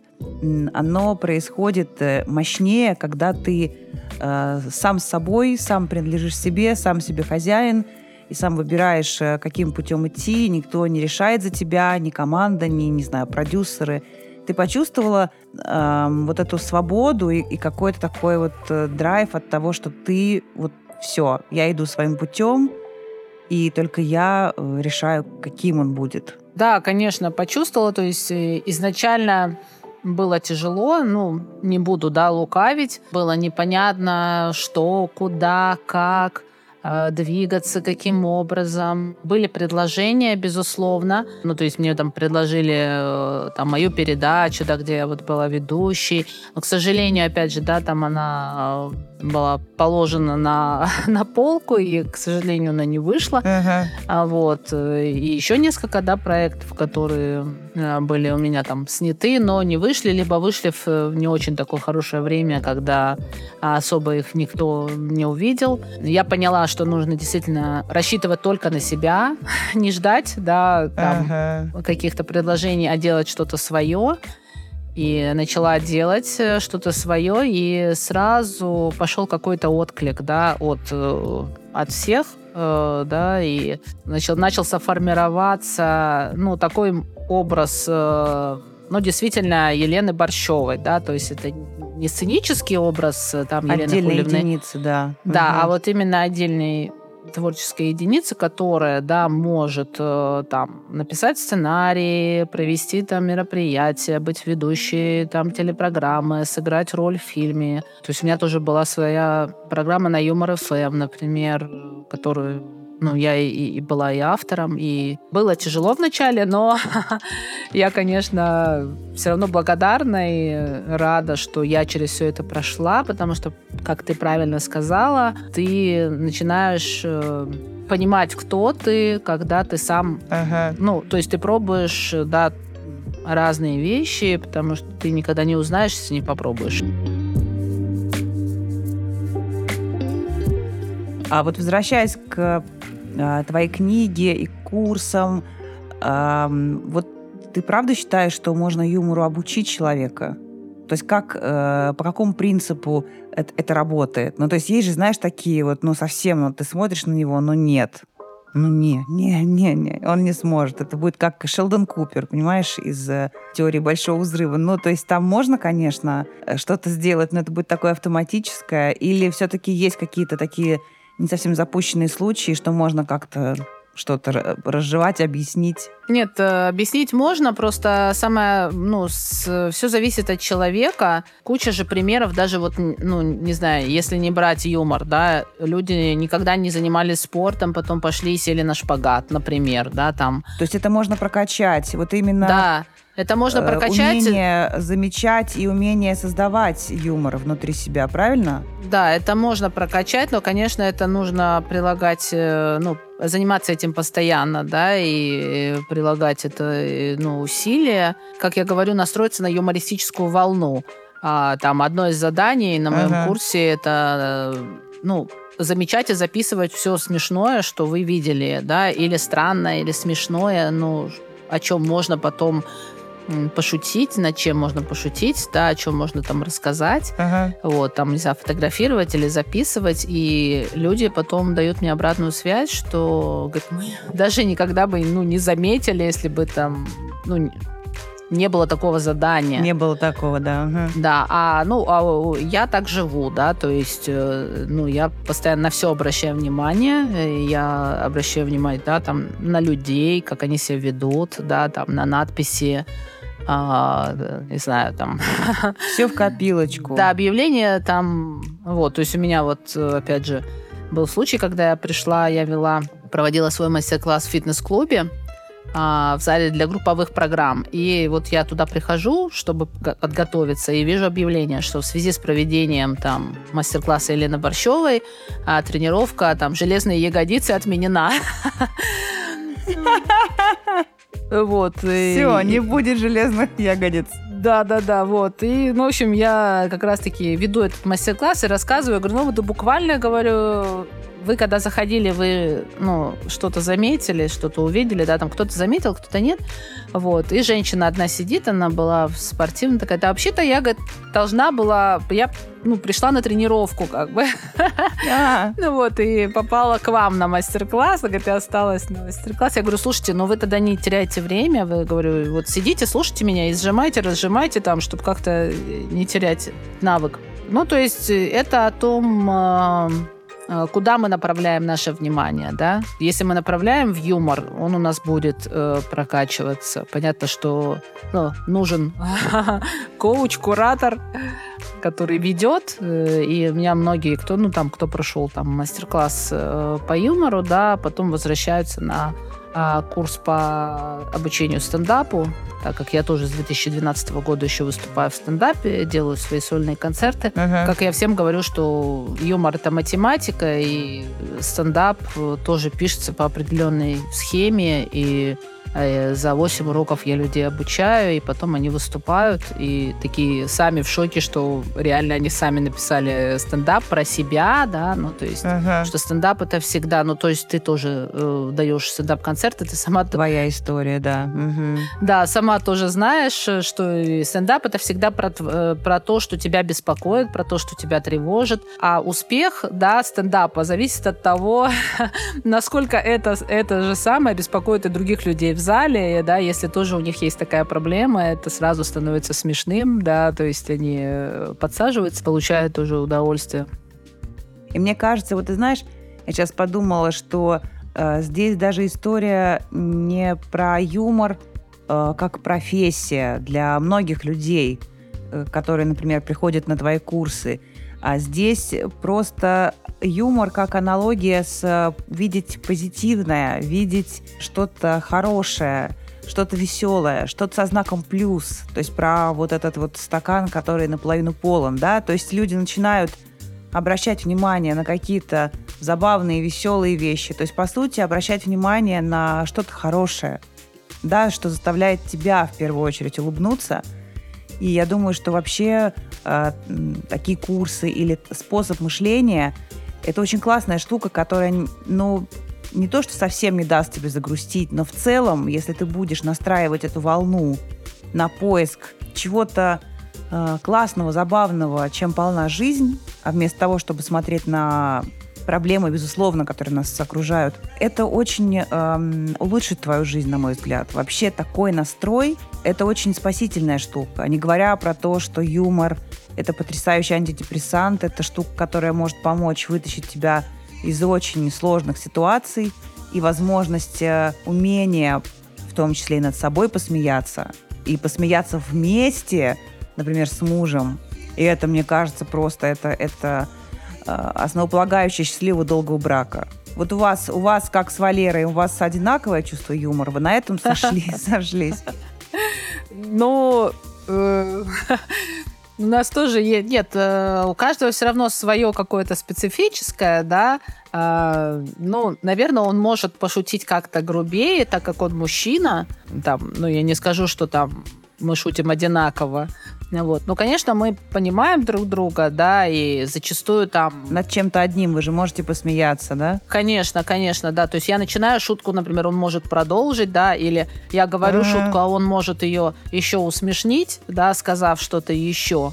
[0.73, 3.73] оно происходит э, мощнее, когда ты
[4.21, 7.85] э, сам с собой, сам принадлежишь себе, сам себе хозяин,
[8.29, 12.85] и сам выбираешь, э, каким путем идти, никто не решает за тебя, ни команда, ни,
[12.85, 14.03] не знаю, продюсеры.
[14.47, 15.31] Ты почувствовала
[15.65, 20.43] э, вот эту свободу и, и какой-то такой вот э, драйв от того, что ты
[20.55, 22.71] вот все, я иду своим путем,
[23.53, 26.39] и только я э, решаю, каким он будет.
[26.55, 27.93] Да, конечно, почувствовала.
[27.93, 29.59] То есть э, изначально
[30.03, 33.03] было тяжело, ну, не буду, да, лукавить.
[33.13, 36.45] Было непонятно, что, куда, как.
[36.85, 39.17] Э, двигаться, каким образом.
[39.23, 41.27] Были предложения, безусловно.
[41.45, 45.49] Ну, то есть мне там предложили э, там мою передачу, да, где я вот была
[45.49, 46.27] ведущей.
[46.55, 48.91] Но, к сожалению, опять же, да, там она
[49.21, 53.41] э, была положена на, на полку, и, к сожалению, она не вышла.
[53.45, 53.85] Uh-huh.
[54.09, 54.73] А, вот.
[54.73, 57.45] И еще несколько, да, проектов, которые
[58.01, 62.23] были у меня там сняты, но не вышли, либо вышли в не очень такое хорошее
[62.23, 63.17] время, когда
[63.61, 65.81] особо их никто не увидел.
[66.03, 69.37] Я поняла, что нужно действительно рассчитывать только на себя,
[69.75, 71.83] не ждать, да, там, ага.
[71.83, 74.17] каких-то предложений, а делать что-то свое.
[74.95, 81.91] И начала делать э, что-то свое, и сразу пошел какой-то отклик, да, от, э, от
[81.91, 87.89] всех, э, да, и начал, начался формироваться, ну, такой образ
[88.93, 94.17] ну, действительно, Елены Борщевой, да, то есть это не сценический образ э, там Елены Отдельные
[94.19, 94.37] Хулевны.
[94.37, 95.15] единицы, да.
[95.25, 95.59] Да, угу.
[95.63, 96.93] а вот именно отдельный
[97.33, 105.53] творческая единица, которая, да, может э, там написать сценарий, провести там мероприятие, быть ведущей там
[105.53, 107.81] телепрограммы, сыграть роль в фильме.
[108.03, 111.71] То есть у меня тоже была своя программа на Юмор ФМ, например,
[112.11, 112.63] которую
[113.03, 116.79] ну, я и, и была и автором, и было тяжело вначале, но
[117.73, 123.53] я, конечно, все равно благодарна и рада, что я через все это прошла, потому что,
[123.85, 127.47] как ты правильно сказала, ты начинаешь э,
[127.89, 130.75] понимать, кто ты, когда ты сам, ага.
[130.79, 132.53] ну, то есть ты пробуешь, да,
[133.25, 136.83] разные вещи, потому что ты никогда не узнаешь, если не попробуешь.
[141.31, 142.63] А вот возвращаясь к
[143.17, 145.45] э, твоей книге и курсам,
[146.01, 147.07] вот
[147.53, 150.37] ты правда считаешь, что можно юмору обучить человека?
[150.89, 154.39] То есть как, э, по какому принципу это, это работает?
[154.39, 157.41] Ну, то есть есть же, знаешь, такие вот, ну, совсем, ну, ты смотришь на него,
[157.41, 158.03] но нет.
[158.55, 160.83] Ну, не, не, не, не, он не сможет.
[160.83, 164.59] Это будет как Шелдон Купер, понимаешь, из э, теории Большого Взрыва.
[164.59, 168.91] Ну, то есть там можно, конечно, э, что-то сделать, но это будет такое автоматическое.
[168.91, 170.81] Или все-таки есть какие-то такие
[171.23, 173.55] не совсем запущенные случаи, что можно как-то
[173.95, 175.91] что-то разжевать, объяснить?
[176.09, 181.25] Нет, э, объяснить можно, просто самое, ну, с, все зависит от человека.
[181.43, 186.57] Куча же примеров, даже вот, ну, не знаю, если не брать юмор, да, люди никогда
[186.57, 190.43] не занимались спортом, потом пошли и сели на шпагат, например, да, там.
[190.59, 192.47] То есть это можно прокачать, вот именно...
[192.49, 194.23] Да, это можно э, прокачать.
[194.23, 198.65] Умение замечать и умение создавать юмор внутри себя, правильно?
[198.91, 204.97] Да, это можно прокачать, но, конечно, это нужно прилагать, э, ну, заниматься этим постоянно, да,
[204.97, 208.17] и прилагать это, э, ну, усилия.
[208.41, 210.83] Как я говорю, настроиться на юмористическую волну.
[211.21, 213.27] А, там одно из заданий на моем ага.
[213.27, 214.57] курсе это,
[215.03, 221.11] ну, замечать и записывать все смешное, что вы видели, да, или странное, или смешное, ну,
[221.49, 222.65] о чем можно потом
[223.55, 227.15] пошутить, над чем можно пошутить, да, о чем можно там рассказать.
[227.19, 227.55] Ага.
[227.63, 230.05] Вот, там, не знаю, фотографировать или записывать.
[230.09, 235.39] И люди потом дают мне обратную связь, что говорят, мы даже никогда бы ну, не
[235.39, 236.87] заметили, если бы там
[237.25, 237.51] ну,
[238.33, 239.61] не было такого задания.
[239.61, 240.65] Не было такого, да.
[240.65, 241.01] Угу.
[241.03, 245.71] Да, а ну а я так живу, да, то есть, э, ну я постоянно на
[245.71, 251.37] все обращаю внимание, э, я обращаю внимание, да, там на людей, как они себя ведут,
[251.39, 252.87] да, там на надписи,
[253.47, 254.15] а,
[254.51, 255.21] не знаю, там...
[255.93, 256.95] Все в копилочку.
[256.95, 260.43] Да, объявление там, вот, то есть у меня вот, опять же,
[260.91, 265.11] был случай, когда я пришла, я вела, проводила свой мастер-класс в фитнес-клубе,
[265.75, 267.65] в зале для групповых программ.
[267.73, 272.97] И вот я туда прихожу, чтобы подготовиться, и вижу объявление, что в связи с проведением
[272.97, 275.03] там мастер-класса Елены Борщевой
[275.47, 278.13] а, тренировка там железные ягодицы отменена.
[281.31, 281.79] Вот.
[281.79, 284.05] Все, не будет железных ягодиц.
[284.29, 285.43] Да, да, да, вот.
[285.43, 289.39] И, ну, в общем, я как раз-таки веду этот мастер-класс и рассказываю, говорю, ну, вот
[289.39, 290.87] буквально, говорю,
[291.25, 296.41] вы когда заходили, вы ну, что-то заметили, что-то увидели, да, там кто-то заметил, кто-то нет.
[296.93, 297.33] Вот.
[297.33, 300.81] И женщина одна сидит, она была спортивная, такая, да, вообще-то я, говорит,
[301.13, 302.31] должна была, я
[302.65, 304.25] ну, пришла на тренировку, как бы.
[305.11, 305.53] А.
[305.63, 309.57] Ну вот, и попала к вам на мастер-класс, говорит, я осталась на мастер-класс.
[309.57, 313.51] Я говорю, слушайте, ну вы тогда не теряйте время, вы, говорю, вот сидите, слушайте меня
[313.51, 315.53] и сжимайте, разжимайте там, чтобы как-то
[315.91, 317.19] не терять навык.
[317.49, 320.22] Ну, то есть это о том, а, Э,
[320.73, 322.83] куда мы направляем наше внимание, да?
[323.01, 326.85] Если мы направляем в юмор, он у нас будет э, прокачиваться.
[326.93, 327.79] Понятно, что
[328.13, 328.93] ну, нужен
[329.99, 331.01] коуч, куратор,
[331.83, 332.77] который ведет.
[332.81, 337.43] Э, и у меня многие, кто, ну там, кто прошел там мастер-класс э, по юмору,
[337.43, 339.15] да, потом возвращаются на
[339.55, 342.29] а, курс по обучению стендапу,
[342.63, 347.29] так как я тоже с 2012 года еще выступаю в стендапе, делаю свои сольные концерты.
[347.29, 347.67] Uh-huh.
[347.67, 351.05] Как я всем говорю, что юмор это математика, и
[351.41, 351.99] стендап
[352.45, 355.37] тоже пишется по определенной схеме, и
[355.75, 361.21] за 8 уроков я людей обучаю, и потом они выступают, и такие сами в шоке,
[361.21, 365.85] что реально они сами написали стендап про себя, да, ну, то есть, ага.
[365.85, 370.05] что стендап это всегда, ну, то есть ты тоже э, даешь стендап-концерт, ты сама...
[370.05, 371.31] Твоя история, да.
[371.35, 371.79] Угу.
[372.03, 373.33] Да, сама тоже знаешь,
[373.65, 378.01] что стендап это всегда про, э, про то, что тебя беспокоит, про то, что тебя
[378.01, 381.69] тревожит, а успех, да, стендапа зависит от того,
[382.45, 387.01] насколько это, это же самое беспокоит и других людей в зале, да, если тоже у
[387.01, 392.75] них есть такая проблема, это сразу становится смешным, да, то есть они э, подсаживаются, получают
[392.75, 393.67] тоже удовольствие.
[394.73, 395.85] И мне кажется, вот ты знаешь,
[396.27, 397.61] я сейчас подумала, что
[397.95, 401.39] э, здесь даже история не про юмор
[401.89, 404.81] э, как профессия для многих людей,
[405.31, 407.61] э, которые, например, приходят на твои курсы.
[408.01, 417.27] А здесь просто юмор как аналогия с э, видеть позитивное, видеть что-то хорошее, что-то веселое,
[417.27, 418.63] что-то со знаком плюс.
[418.75, 422.01] То есть про вот этот вот стакан, который наполовину полон, да.
[422.01, 423.11] То есть люди начинают
[423.73, 427.35] обращать внимание на какие-то забавные, веселые вещи.
[427.35, 430.41] То есть, по сути, обращать внимание на что-то хорошее,
[431.03, 433.83] да, что заставляет тебя в первую очередь улыбнуться.
[434.61, 435.93] И я думаю, что вообще
[436.25, 436.53] э,
[437.09, 439.55] такие курсы или способ мышления
[440.05, 442.27] это очень классная штука, которая, ну,
[442.73, 446.85] не то, что совсем не даст тебе загрустить, но в целом, если ты будешь настраивать
[446.85, 447.57] эту волну
[448.13, 449.81] на поиск чего-то
[450.31, 455.05] э, классного, забавного, чем полна жизнь, а вместо того, чтобы смотреть на
[455.43, 460.95] проблемы, безусловно, которые нас окружают, это очень эм, улучшит твою жизнь, на мой взгляд.
[460.95, 464.23] Вообще такой настрой– это очень спасительная штука.
[464.29, 465.99] Не говоря про то, что юмор–
[466.37, 470.45] это потрясающий антидепрессант, это штука, которая может помочь вытащить тебя
[470.83, 472.73] из очень сложных ситуаций
[473.13, 475.23] и возможность э, умения,
[475.69, 477.53] в том числе и над собой посмеяться,
[477.85, 479.59] и посмеяться вместе,
[479.97, 480.99] например, с мужем.
[481.37, 483.49] И это, мне кажется, просто это, это
[484.05, 486.49] Э, основополагающее счастливого долгого брака.
[486.75, 490.11] Вот у вас, у вас как с Валерой, у вас одинаковое чувство юмора?
[490.11, 491.85] Вы на этом сошли, сошлись?
[492.91, 493.71] Ну,
[494.09, 494.65] э,
[495.83, 500.61] у нас тоже есть, нет, э, у каждого все равно свое какое-то специфическое, да,
[500.95, 505.87] ну, наверное, он может пошутить как-то грубее, так как он мужчина,
[506.23, 507.83] там, ну, я не скажу, что там
[508.23, 509.49] мы шутим одинаково,
[510.01, 510.23] вот.
[510.27, 514.07] Ну, конечно, мы понимаем друг друга, да, и зачастую там...
[514.09, 516.41] Над чем-то одним вы же можете посмеяться, да?
[516.49, 517.67] Конечно, конечно, да.
[517.67, 521.65] То есть я начинаю шутку, например, он может продолжить, да, или я говорю uh-huh.
[521.65, 525.73] шутку, а он может ее еще усмешнить, да, сказав что-то еще.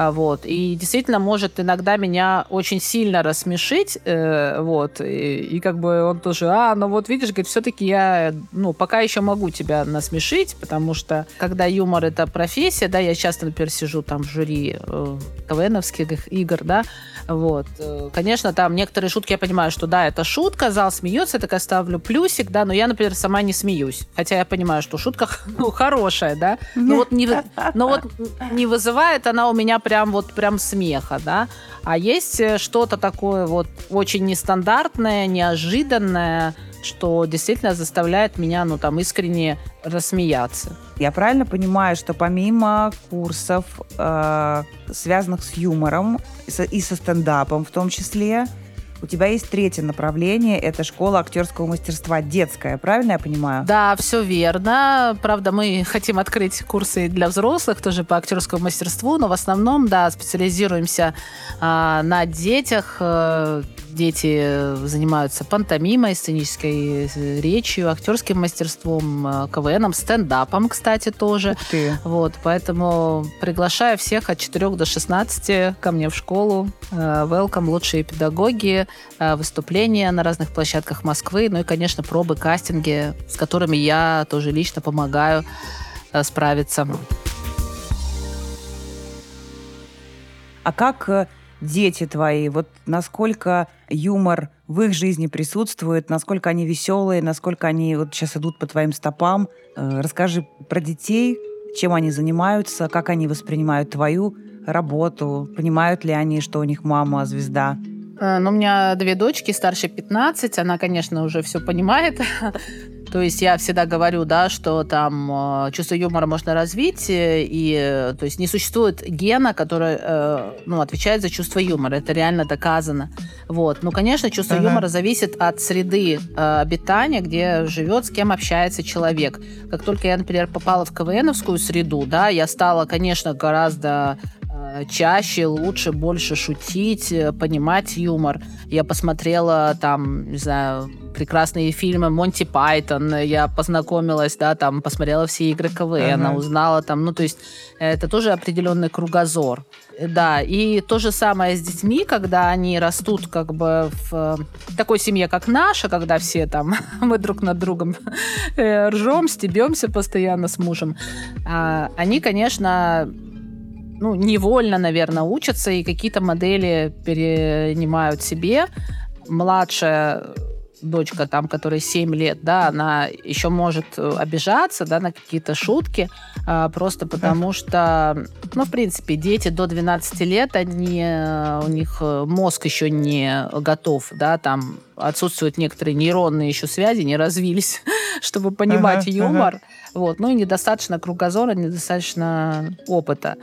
[0.00, 0.42] А, вот.
[0.44, 3.98] И действительно может иногда меня очень сильно рассмешить.
[4.04, 5.00] Э, вот.
[5.00, 9.00] И, и как бы он тоже, а, ну вот видишь, говорит, все-таки я, ну, пока
[9.00, 14.02] еще могу тебя насмешить, потому что когда юмор это профессия, да, я часто, например, сижу
[14.02, 16.84] там в жюри э, КВНовских игр, да,
[17.26, 17.66] вот.
[17.80, 21.60] Э, конечно, там некоторые шутки я понимаю, что да, это шутка, зал смеется, я такая
[21.60, 24.06] ставлю плюсик, да, но я, например, сама не смеюсь.
[24.14, 27.28] Хотя я понимаю, что шутка ну, хорошая, да, но вот, не,
[27.74, 28.04] но вот
[28.52, 31.48] не вызывает она у меня прям вот прям смеха, да.
[31.82, 39.00] А есть э, что-то такое вот очень нестандартное, неожиданное, что действительно заставляет меня, ну, там,
[39.00, 40.76] искренне рассмеяться.
[40.98, 43.64] Я правильно понимаю, что помимо курсов,
[43.96, 48.46] э, связанных с юмором и со стендапом в том числе,
[49.02, 53.64] у тебя есть третье направление, это школа актерского мастерства детская, правильно я понимаю?
[53.64, 55.16] Да, все верно.
[55.22, 60.10] Правда, мы хотим открыть курсы для взрослых тоже по актерскому мастерству, но в основном, да,
[60.10, 61.14] специализируемся
[61.60, 63.62] а, на детях, э,
[63.98, 71.50] дети занимаются пантомимой, сценической э, речью, актерским мастерством, э, КВНом, стендапом, кстати, тоже.
[71.50, 71.98] Ух ты.
[72.04, 76.68] Вот, поэтому приглашаю всех от 4 до 16 ко мне в школу.
[76.92, 78.86] Э, welcome, лучшие педагоги,
[79.18, 84.80] выступления на разных площадках Москвы, ну и, конечно, пробы, кастинги, с которыми я тоже лично
[84.80, 85.44] помогаю
[86.22, 86.86] справиться.
[90.62, 91.28] А как
[91.60, 98.14] дети твои, вот насколько юмор в их жизни присутствует, насколько они веселые, насколько они вот
[98.14, 99.48] сейчас идут по твоим стопам.
[99.76, 101.38] Э, расскажи про детей,
[101.76, 107.24] чем они занимаются, как они воспринимают твою работу, понимают ли они, что у них мама
[107.24, 107.78] звезда.
[108.20, 112.20] Э, ну, у меня две дочки, старше 15, она, конечно, уже все понимает,
[113.10, 117.74] То есть я всегда говорю, да, что там э, чувство юмора можно развить, э, и
[117.78, 119.98] э, то есть не существует гена, который
[120.66, 121.96] ну, отвечает за чувство юмора.
[121.96, 123.10] Это реально доказано.
[123.48, 123.82] Вот.
[123.82, 124.68] Ну, конечно, чувство ага.
[124.68, 129.40] юмора зависит от среды обитания, где живет, с кем общается человек.
[129.70, 134.18] Как только я, например, попала в КВНовскую среду, да, я стала, конечно, гораздо
[134.90, 138.40] чаще, лучше, больше шутить, понимать юмор.
[138.66, 145.50] Я посмотрела там, не знаю, прекрасные фильмы Монти Пайтон, я познакомилась, да, там, посмотрела все
[145.50, 146.36] игры КВН, ага.
[146.36, 147.38] узнала там, ну, то есть
[147.80, 149.64] это тоже определенный кругозор.
[150.00, 154.38] Да, и то же самое с детьми, когда они растут как бы в
[154.76, 157.96] такой семье, как наша, когда все там, мы друг над другом
[158.56, 160.96] э, ржем, стебемся постоянно с мужем,
[161.44, 163.08] а, они, конечно,
[164.00, 168.66] ну, невольно, наверное, учатся и какие-то модели перенимают себе.
[169.28, 170.34] Младшая
[170.82, 176.08] дочка там, которой 7 лет, да, она еще может э, обижаться, да, на какие-то шутки,
[176.46, 181.98] а, просто потому что, ну, в принципе, дети до 12 лет, они, э, у них
[182.00, 187.82] э, мозг еще не готов, да, там отсутствуют некоторые нейронные еще связи, не развились,
[188.20, 189.62] чтобы понимать ага, юмор, ага.
[189.94, 193.36] вот, ну и недостаточно кругозора, недостаточно опыта.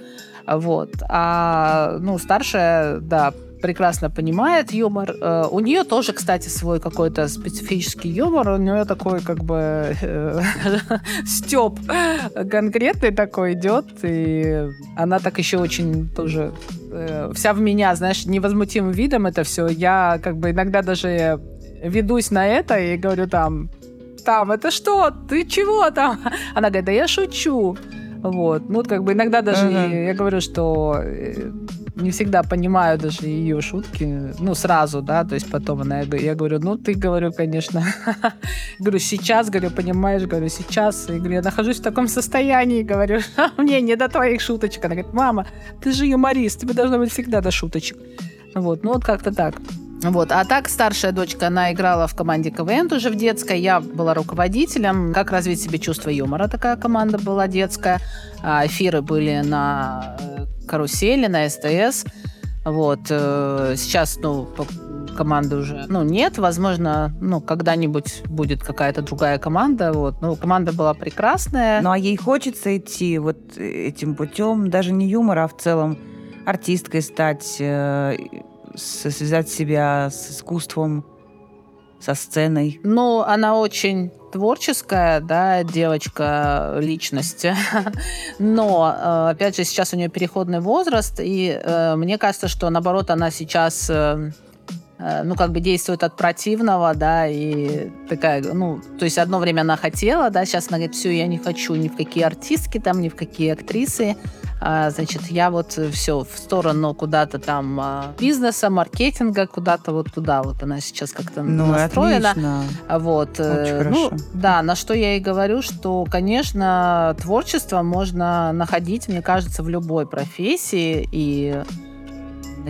[0.48, 0.92] Вот.
[1.10, 3.34] А, ну, старшая, да,
[3.66, 5.12] прекрасно понимает юмор.
[5.22, 8.50] Э, у нее тоже, кстати, свой какой-то специфический юмор.
[8.50, 10.42] У нее такой как бы э,
[11.26, 11.80] степ
[12.52, 13.86] конкретный такой идет.
[14.04, 16.52] И она так еще очень тоже
[16.92, 19.68] э, вся в меня, знаешь, невозмутимым видом это все.
[19.68, 21.40] Я как бы иногда даже
[21.84, 23.70] ведусь на это и говорю там,
[24.26, 25.12] там, это что?
[25.30, 26.20] Ты чего там?
[26.56, 27.78] Она говорит, да я шучу.
[28.32, 28.70] Вот.
[28.70, 30.06] Ну, как бы иногда даже uh-huh.
[30.06, 31.02] я говорю, что
[31.96, 36.60] не всегда понимаю даже ее шутки, ну, сразу, да, то есть потом она, я говорю,
[36.60, 37.84] ну, ты, говорю, конечно,
[38.80, 43.20] говорю, сейчас, говорю, понимаешь, говорю, сейчас, и говорю, я нахожусь в таком состоянии, говорю,
[43.58, 44.86] мне не до твоих шуточек.
[44.86, 45.48] Она говорит, мама,
[45.82, 47.98] ты же юморист, тебе должно быть всегда до шуточек.
[48.56, 49.56] Вот, ну, вот как-то так.
[50.02, 50.32] Вот.
[50.32, 53.60] А так старшая дочка, она играла в команде КВН уже в детской.
[53.60, 55.14] Я была руководителем.
[55.14, 56.48] Как развить себе чувство юмора?
[56.48, 58.00] Такая команда была детская.
[58.44, 62.06] А, эфиры были на э, карусели, на СТС.
[62.66, 63.00] Вот.
[63.10, 64.48] Э, сейчас, ну,
[65.16, 66.38] команды уже, ну, нет.
[66.38, 69.94] Возможно, ну, когда-нибудь будет какая-то другая команда.
[69.94, 70.22] Вот.
[70.22, 71.82] Ну, команда была прекрасная.
[71.82, 75.98] Ну, а ей хочется идти вот этим путем, даже не юмора, а в целом
[76.46, 77.58] артисткой стать,
[78.78, 81.06] связать себя с искусством,
[82.00, 82.80] со сценой.
[82.84, 87.48] Ну, она очень творческая, да, девочка, личность.
[88.40, 93.10] Но, э, опять же, сейчас у нее переходный возраст, и э, мне кажется, что, наоборот,
[93.10, 94.32] она сейчас э,
[95.24, 99.78] ну, как бы действует от противного, да, и такая, ну, то есть одно время она
[99.78, 103.10] хотела, да, сейчас она говорит, все, я не хочу ни в какие артистки там, ни
[103.10, 104.16] в какие актрисы,
[104.62, 110.42] а, значит, я вот все в сторону куда-то там а, бизнеса, маркетинга, куда-то вот туда
[110.42, 112.32] вот она сейчас как-то ну, настроена.
[112.32, 112.64] Отлично.
[112.90, 113.40] Вот.
[113.40, 114.26] Э, Очень ну, хорошо.
[114.34, 120.08] да, на что я и говорю, что, конечно, творчество можно находить, мне кажется, в любой
[120.08, 121.62] профессии и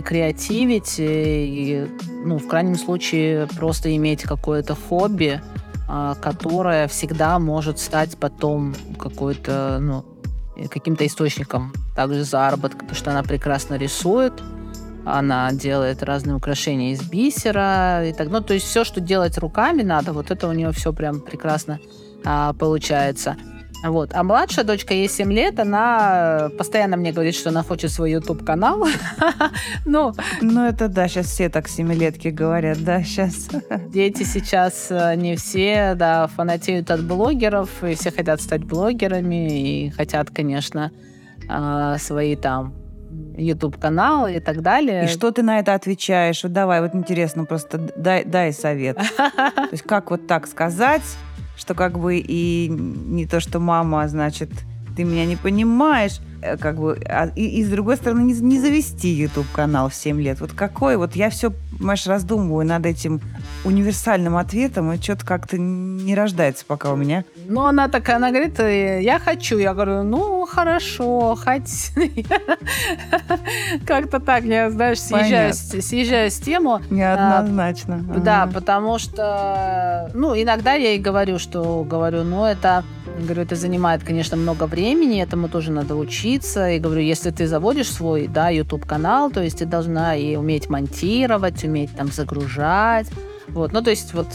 [0.02, 1.86] креативить и,
[2.24, 5.40] ну, в крайнем случае, просто иметь какое-то хобби,
[5.88, 10.04] а, которое всегда может стать потом какой-то, ну,
[10.70, 14.32] каким-то источником также заработка, потому что она прекрасно рисует,
[15.04, 19.82] она делает разные украшения из бисера и так, ну то есть все, что делать руками
[19.82, 21.78] надо, вот это у нее все прям прекрасно
[22.24, 23.36] а, получается.
[23.88, 24.10] Вот.
[24.12, 28.86] А младшая дочка, ей 7 лет, она постоянно мне говорит, что она хочет свой YouTube-канал.
[29.84, 33.48] ну, ну, это да, сейчас все так семилетки говорят, да, сейчас.
[33.88, 39.90] Дети сейчас э, не все, да, фанатеют от блогеров, и все хотят стать блогерами, и
[39.90, 40.90] хотят, конечно,
[41.48, 42.74] а, свои там
[43.36, 45.04] YouTube-канал и так далее.
[45.04, 46.42] И что ты на это отвечаешь?
[46.42, 48.96] Вот давай, вот интересно, просто дай, дай совет.
[49.16, 51.02] То есть как вот так сказать,
[51.56, 54.50] что как бы и не то, что мама, значит,
[54.96, 56.20] ты меня не понимаешь,
[56.60, 60.40] как бы, а, и, и с другой стороны, не, не завести YouTube-канал в 7 лет.
[60.40, 60.96] Вот какой?
[60.96, 63.20] Вот я все, понимаешь, раздумываю над этим
[63.64, 67.24] универсальным ответом, и что-то как-то не рождается пока у меня.
[67.48, 69.58] Ну, она такая, она говорит, «Э, я хочу.
[69.58, 71.92] Я говорю, ну, хорошо, хоть.
[73.86, 76.80] Как-то так, я, знаешь, съезжаю, съезжаю с тему.
[76.90, 78.04] Неоднозначно.
[78.14, 82.84] А, да, потому что, ну, иногда я ей говорю, что, говорю, ну, это
[83.18, 86.35] Говорю, это занимает, конечно, много времени, этому тоже надо учиться.
[86.44, 91.64] И говорю, если ты заводишь свой, да, YouTube-канал, то есть ты должна и уметь монтировать,
[91.64, 93.08] уметь там загружать.
[93.48, 94.26] Вот, ну, то есть вот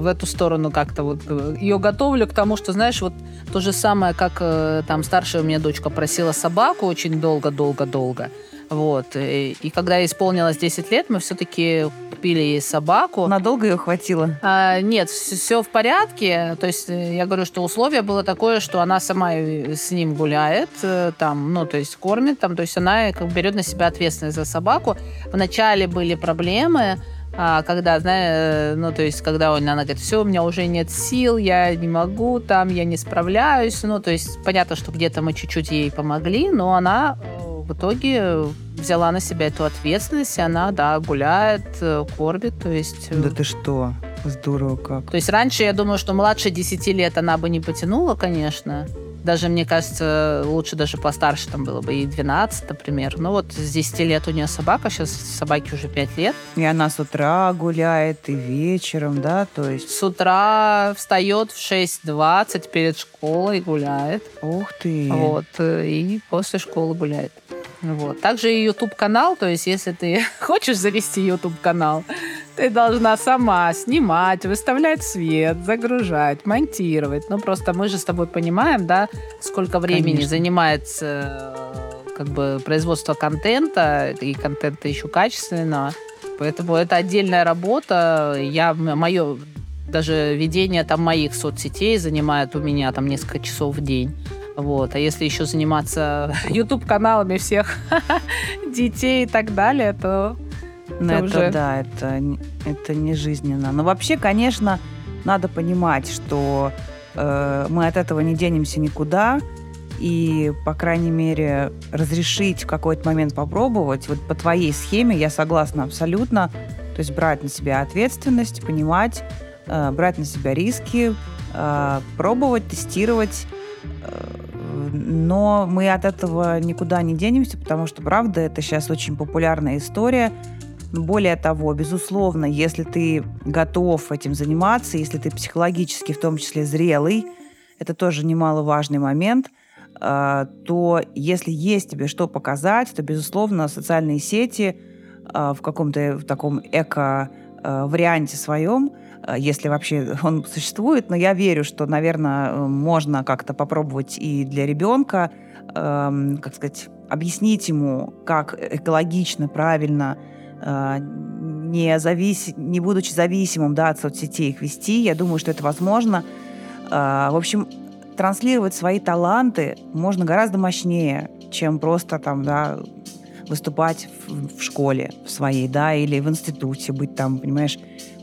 [0.00, 3.12] в эту сторону как-то вот э, ее готовлю к тому, что, знаешь, вот
[3.52, 8.30] то же самое, как э, там старшая у меня дочка просила собаку очень долго-долго-долго.
[8.70, 9.16] Вот.
[9.16, 13.26] И, и когда ей исполнилось 10 лет, мы все-таки купили ей собаку.
[13.26, 14.38] Надолго ее хватило?
[14.42, 16.56] А, нет, все, все в порядке.
[16.60, 20.70] То есть э, я говорю, что условие было такое, что она сама с ним гуляет,
[20.82, 24.36] э, там, ну, то есть кормит, там, то есть она как берет на себя ответственность
[24.36, 24.96] за собаку.
[25.32, 27.00] Вначале были проблемы,
[27.32, 30.66] а, когда, знаешь, э, ну, то есть, когда он, она говорит, все, у меня уже
[30.66, 35.22] нет сил, я не могу, там, я не справляюсь, ну, то есть, понятно, что где-то
[35.22, 37.18] мы чуть-чуть ей помогли, но она
[37.70, 43.08] в итоге взяла на себя эту ответственность, и она, да, гуляет, э, кормит, то есть...
[43.10, 43.94] Э, да ты что?
[44.24, 45.10] Здорово как.
[45.10, 48.86] То есть раньше, я думаю, что младше 10 лет она бы не потянула, конечно.
[49.22, 53.18] Даже, мне кажется, лучше даже постарше там было бы, и 12, например.
[53.18, 56.34] Ну вот с 10 лет у нее собака, сейчас собаке уже 5 лет.
[56.56, 59.90] И она с утра гуляет, и вечером, да, то есть...
[59.90, 64.22] С утра встает в 6.20 перед школой гуляет.
[64.42, 65.08] Ух ты!
[65.12, 67.32] Вот, э, и после школы гуляет.
[67.82, 68.20] Вот.
[68.20, 72.04] Также и YouTube-канал, то есть если ты хочешь завести YouTube-канал,
[72.56, 77.30] ты должна сама снимать, выставлять свет, загружать, монтировать.
[77.30, 79.08] Ну, просто мы же с тобой понимаем, да,
[79.40, 80.28] сколько времени Конечно.
[80.28, 81.56] занимается
[82.16, 85.94] как бы производство контента, и контента еще качественного.
[86.38, 88.36] Поэтому это отдельная работа.
[88.38, 89.38] Я, мое
[89.88, 94.14] даже ведение там моих соцсетей занимает у меня там несколько часов в день.
[94.60, 94.94] Вот.
[94.94, 97.76] А если еще заниматься YouTube-каналами всех
[98.74, 100.36] детей и так далее, то...
[101.00, 101.50] Ну, это уже...
[101.50, 102.20] да, это,
[102.64, 103.72] это не жизненно.
[103.72, 104.78] Но вообще, конечно,
[105.24, 106.72] надо понимать, что
[107.14, 109.40] э, мы от этого не денемся никуда.
[110.00, 114.08] И, по крайней мере, разрешить в какой-то момент попробовать.
[114.08, 116.50] Вот по твоей схеме я согласна абсолютно.
[116.94, 119.22] То есть брать на себя ответственность, понимать,
[119.66, 121.14] э, брать на себя риски,
[121.54, 123.46] э, пробовать, тестировать
[125.10, 130.32] но мы от этого никуда не денемся, потому что, правда, это сейчас очень популярная история.
[130.92, 137.26] Более того, безусловно, если ты готов этим заниматься, если ты психологически в том числе зрелый,
[137.80, 139.50] это тоже немаловажный момент,
[140.00, 144.76] а, то если есть тебе что показать, то, безусловно, социальные сети
[145.26, 151.64] а, в каком-то в таком эко-варианте своем– Э, если вообще он существует, но я верю,
[151.64, 155.30] что, наверное, э, можно как-то попробовать и для ребенка,
[155.74, 160.16] эм, как сказать, объяснить ему, как экологично, правильно,
[160.62, 162.54] э, не, завис...
[162.56, 165.02] не будучи зависимым да, от соцсетей их вести.
[165.02, 166.24] Я думаю, что это возможно.
[166.90, 167.68] В общем,
[168.16, 172.80] транслировать свои таланты можно гораздо мощнее, чем просто там, да,
[173.48, 177.78] выступать в, в школе в своей, да, или в институте, быть там, понимаешь,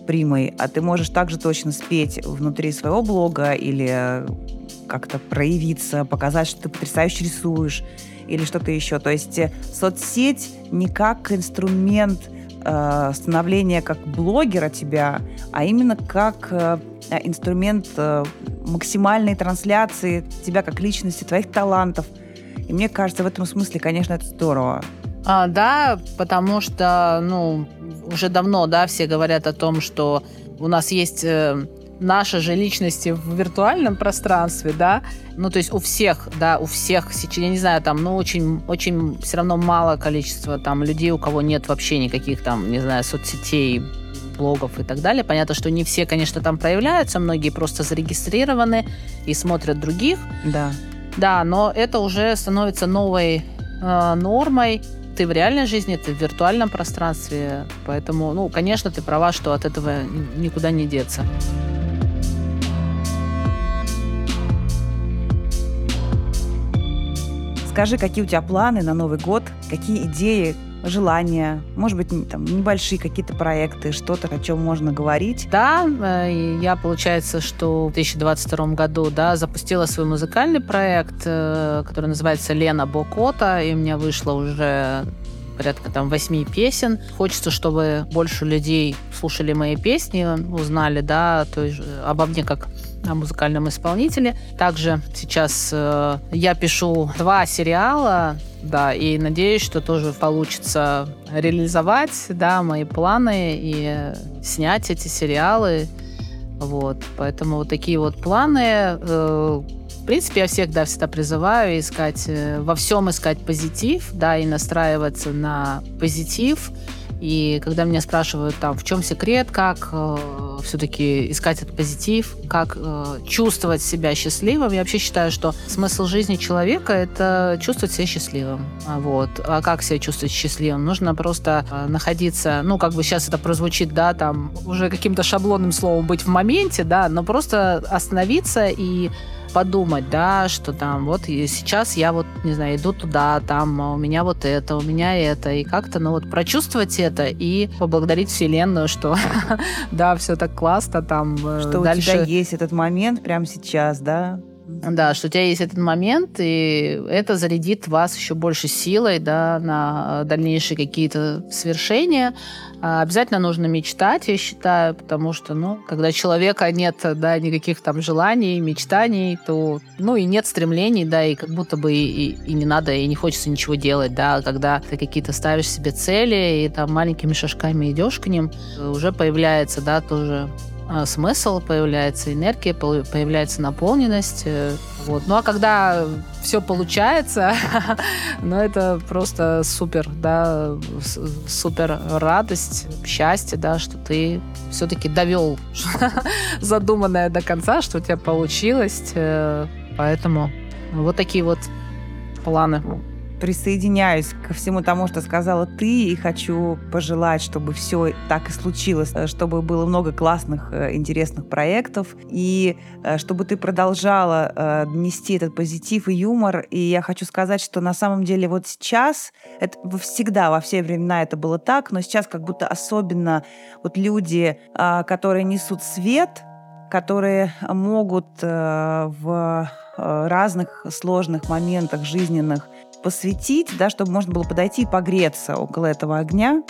[0.07, 4.25] примой, а ты можешь также точно спеть внутри своего блога или
[4.87, 7.83] как-то проявиться, показать, что ты потрясающе рисуешь
[8.27, 8.99] или что-то еще.
[8.99, 12.29] То есть э, соцсеть не как инструмент
[12.63, 16.77] э, становления как блогера тебя, а именно как э,
[17.23, 18.23] инструмент э,
[18.65, 22.05] максимальной трансляции тебя как личности, твоих талантов.
[22.67, 24.83] И мне кажется, в этом смысле, конечно, это здорово.
[25.25, 27.67] А, да, потому что, ну,
[28.11, 30.23] уже давно, да, все говорят о том, что
[30.59, 31.65] у нас есть э,
[31.99, 35.03] наши же личности в виртуальном пространстве, да,
[35.35, 39.19] ну, то есть у всех, да, у всех, я не знаю, там, ну, очень, очень
[39.21, 43.81] все равно мало количества там людей, у кого нет вообще никаких там, не знаю, соцсетей,
[44.37, 45.23] блогов и так далее.
[45.23, 48.87] Понятно, что не все, конечно, там проявляются, многие просто зарегистрированы
[49.25, 50.19] и смотрят других.
[50.45, 50.71] Да.
[51.17, 53.43] Да, но это уже становится новой
[53.81, 54.81] э, нормой.
[55.17, 57.65] Ты в реальной жизни, ты в виртуальном пространстве.
[57.87, 60.03] Поэтому, ну, конечно, ты права, что от этого
[60.35, 61.25] никуда не деться.
[67.71, 69.41] Скажи, какие у тебя планы на Новый год,
[69.71, 70.55] какие идеи,
[70.87, 75.47] желания, может быть, там, небольшие какие-то проекты, что-то, о чем можно говорить?
[75.51, 82.07] Да, э, я, получается, что в 2022 году да, запустила свой музыкальный проект, э, который
[82.07, 85.05] называется «Лена Бокота», и у меня вышло уже
[85.57, 86.99] порядка там восьми песен.
[87.17, 92.67] Хочется, чтобы больше людей слушали мои песни, узнали, да, то есть э, обо мне как
[93.05, 94.35] о музыкальном исполнителе.
[94.57, 102.63] Также сейчас э, я пишу два сериала, да, и надеюсь, что тоже получится реализовать, да,
[102.63, 105.87] мои планы и снять эти сериалы.
[106.59, 108.63] Вот, поэтому вот такие вот планы.
[108.63, 109.61] Э,
[110.01, 114.45] в принципе, я всех, да, всегда призываю искать, э, во всем искать позитив, да, и
[114.45, 116.71] настраиваться на позитив.
[117.19, 120.17] И когда меня спрашивают, там, в чем секрет, как э,
[120.63, 126.35] все-таки искать этот позитив, как э, чувствовать себя счастливым, я вообще считаю, что смысл жизни
[126.35, 128.65] человека– это чувствовать себя счастливым.
[128.87, 129.29] А вот.
[129.45, 130.85] А как себя чувствовать счастливым?
[130.85, 135.71] Нужно просто э, находиться, ну, как бы сейчас это прозвучит, да, там, уже каким-то шаблонным
[135.71, 139.09] словом быть в моменте, да, но просто остановиться и
[139.57, 143.97] подумать, да, что там вот сейчас я вот, не знаю, иду туда, там а у
[143.97, 148.87] меня вот это, у меня это, и как-то, ну вот прочувствовать это и поблагодарить Вселенную,
[148.87, 149.15] что
[149.91, 152.11] да, все так классно, там э, Что дальше...
[152.11, 154.39] у тебя есть этот момент прямо сейчас, да?
[154.67, 159.59] Да, что у тебя есть этот момент, и это зарядит вас еще больше силой да,
[159.59, 162.33] на дальнейшие какие-то свершения.
[162.81, 168.01] А обязательно нужно мечтать, я считаю, потому что, ну, когда человека нет, да, никаких там
[168.01, 172.53] желаний, мечтаний, то, ну, и нет стремлений, да, и как будто бы и, и, и
[172.53, 176.69] не надо, и не хочется ничего делать, да, когда ты какие-то ставишь себе цели и
[176.69, 180.49] там маленькими шажками идешь к ним, уже появляется, да, тоже
[181.05, 184.43] смысл, появляется энергия, появляется наполненность.
[184.45, 184.75] Э,
[185.05, 185.23] вот.
[185.27, 186.05] Ну а когда
[186.41, 187.53] все получается,
[188.41, 190.75] ну это просто супер, да,
[191.47, 195.59] супер радость, счастье, да, что ты все-таки довел
[196.61, 199.11] задуманное до конца, что у тебя получилось.
[199.15, 199.67] Э,
[199.97, 200.51] поэтому
[200.93, 201.59] вот такие вот
[202.43, 202.81] планы
[203.39, 209.11] присоединяюсь ко всему тому, что сказала ты, и хочу пожелать, чтобы все так и случилось,
[209.13, 215.55] э, чтобы было много классных, э, интересных проектов, и э, чтобы ты продолжала нести этот
[215.55, 216.61] позитив и юмор.
[216.71, 221.21] И я хочу сказать, что на самом деле вот сейчас, это всегда, во все времена
[221.23, 223.43] это было так, но сейчас как будто особенно
[223.83, 226.43] вот люди, которые несут свет,
[226.89, 232.67] которые могут в разных сложных моментах жизненных
[233.07, 236.61] посвятить, да, чтобы можно было подойти и погреться около этого огня.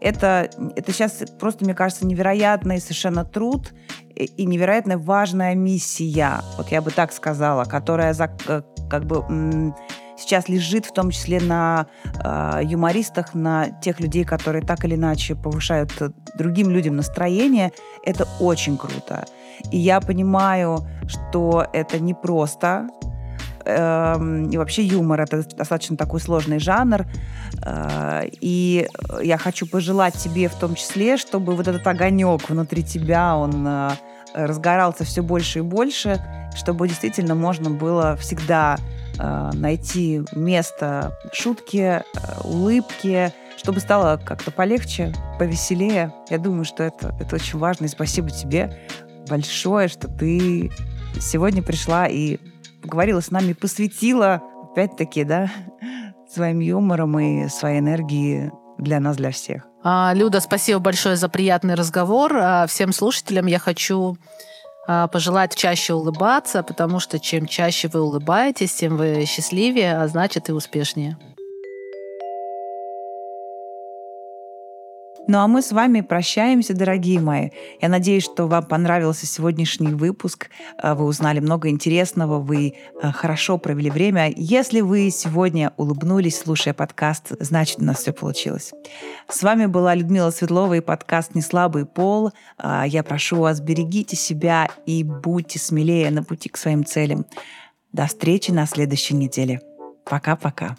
[0.00, 3.72] Это, это сейчас просто, мне кажется, невероятный совершенно труд
[4.16, 9.72] и невероятно важная миссия, вот я бы так сказала, которая за, э, как бы
[10.16, 11.86] сейчас лежит в том числе на
[12.24, 15.92] э, юмористах, на тех людей, которые так или иначе повышают
[16.36, 17.70] другим людям настроение.
[18.04, 19.26] Это очень круто.
[19.70, 23.17] И я понимаю, что это непросто, Эм,
[23.68, 27.04] и вообще юмор это достаточно такой сложный жанр.
[27.64, 28.88] Э, и
[29.22, 33.90] я хочу пожелать тебе в том числе, чтобы вот этот огонек внутри тебя, он э,
[34.34, 36.22] разгорался все больше и больше,
[36.56, 38.78] чтобы действительно можно было всегда
[39.18, 42.02] э, найти место шутки,
[42.44, 46.12] улыбки, чтобы стало как-то полегче, повеселее.
[46.30, 47.86] Я думаю, что это, это очень важно.
[47.86, 48.78] И спасибо тебе
[49.28, 50.70] большое, что ты
[51.20, 52.38] сегодня пришла и
[52.82, 55.50] поговорила с нами, посвятила, опять-таки, да,
[56.32, 59.66] своим юмором и своей энергией для нас, для всех.
[59.82, 62.36] А, Люда, спасибо большое за приятный разговор.
[62.36, 64.16] А, всем слушателям я хочу
[64.86, 70.48] а, пожелать чаще улыбаться, потому что чем чаще вы улыбаетесь, тем вы счастливее, а значит
[70.48, 71.16] и успешнее.
[75.30, 77.50] Ну а мы с вами прощаемся, дорогие мои.
[77.82, 80.48] Я надеюсь, что вам понравился сегодняшний выпуск.
[80.82, 82.72] Э, вы узнали много интересного, вы
[83.02, 84.32] э, хорошо провели время.
[84.34, 88.72] Если вы сегодня улыбнулись, слушая подкаст, значит, у нас все получилось.
[89.28, 92.32] С вами была Людмила Светлова и подкаст «Неслабый пол».
[92.58, 97.26] Э, я прошу вас, берегите себя и будьте смелее на пути к своим целям.
[97.92, 99.60] До встречи на следующей неделе.
[100.06, 100.76] Пока-пока.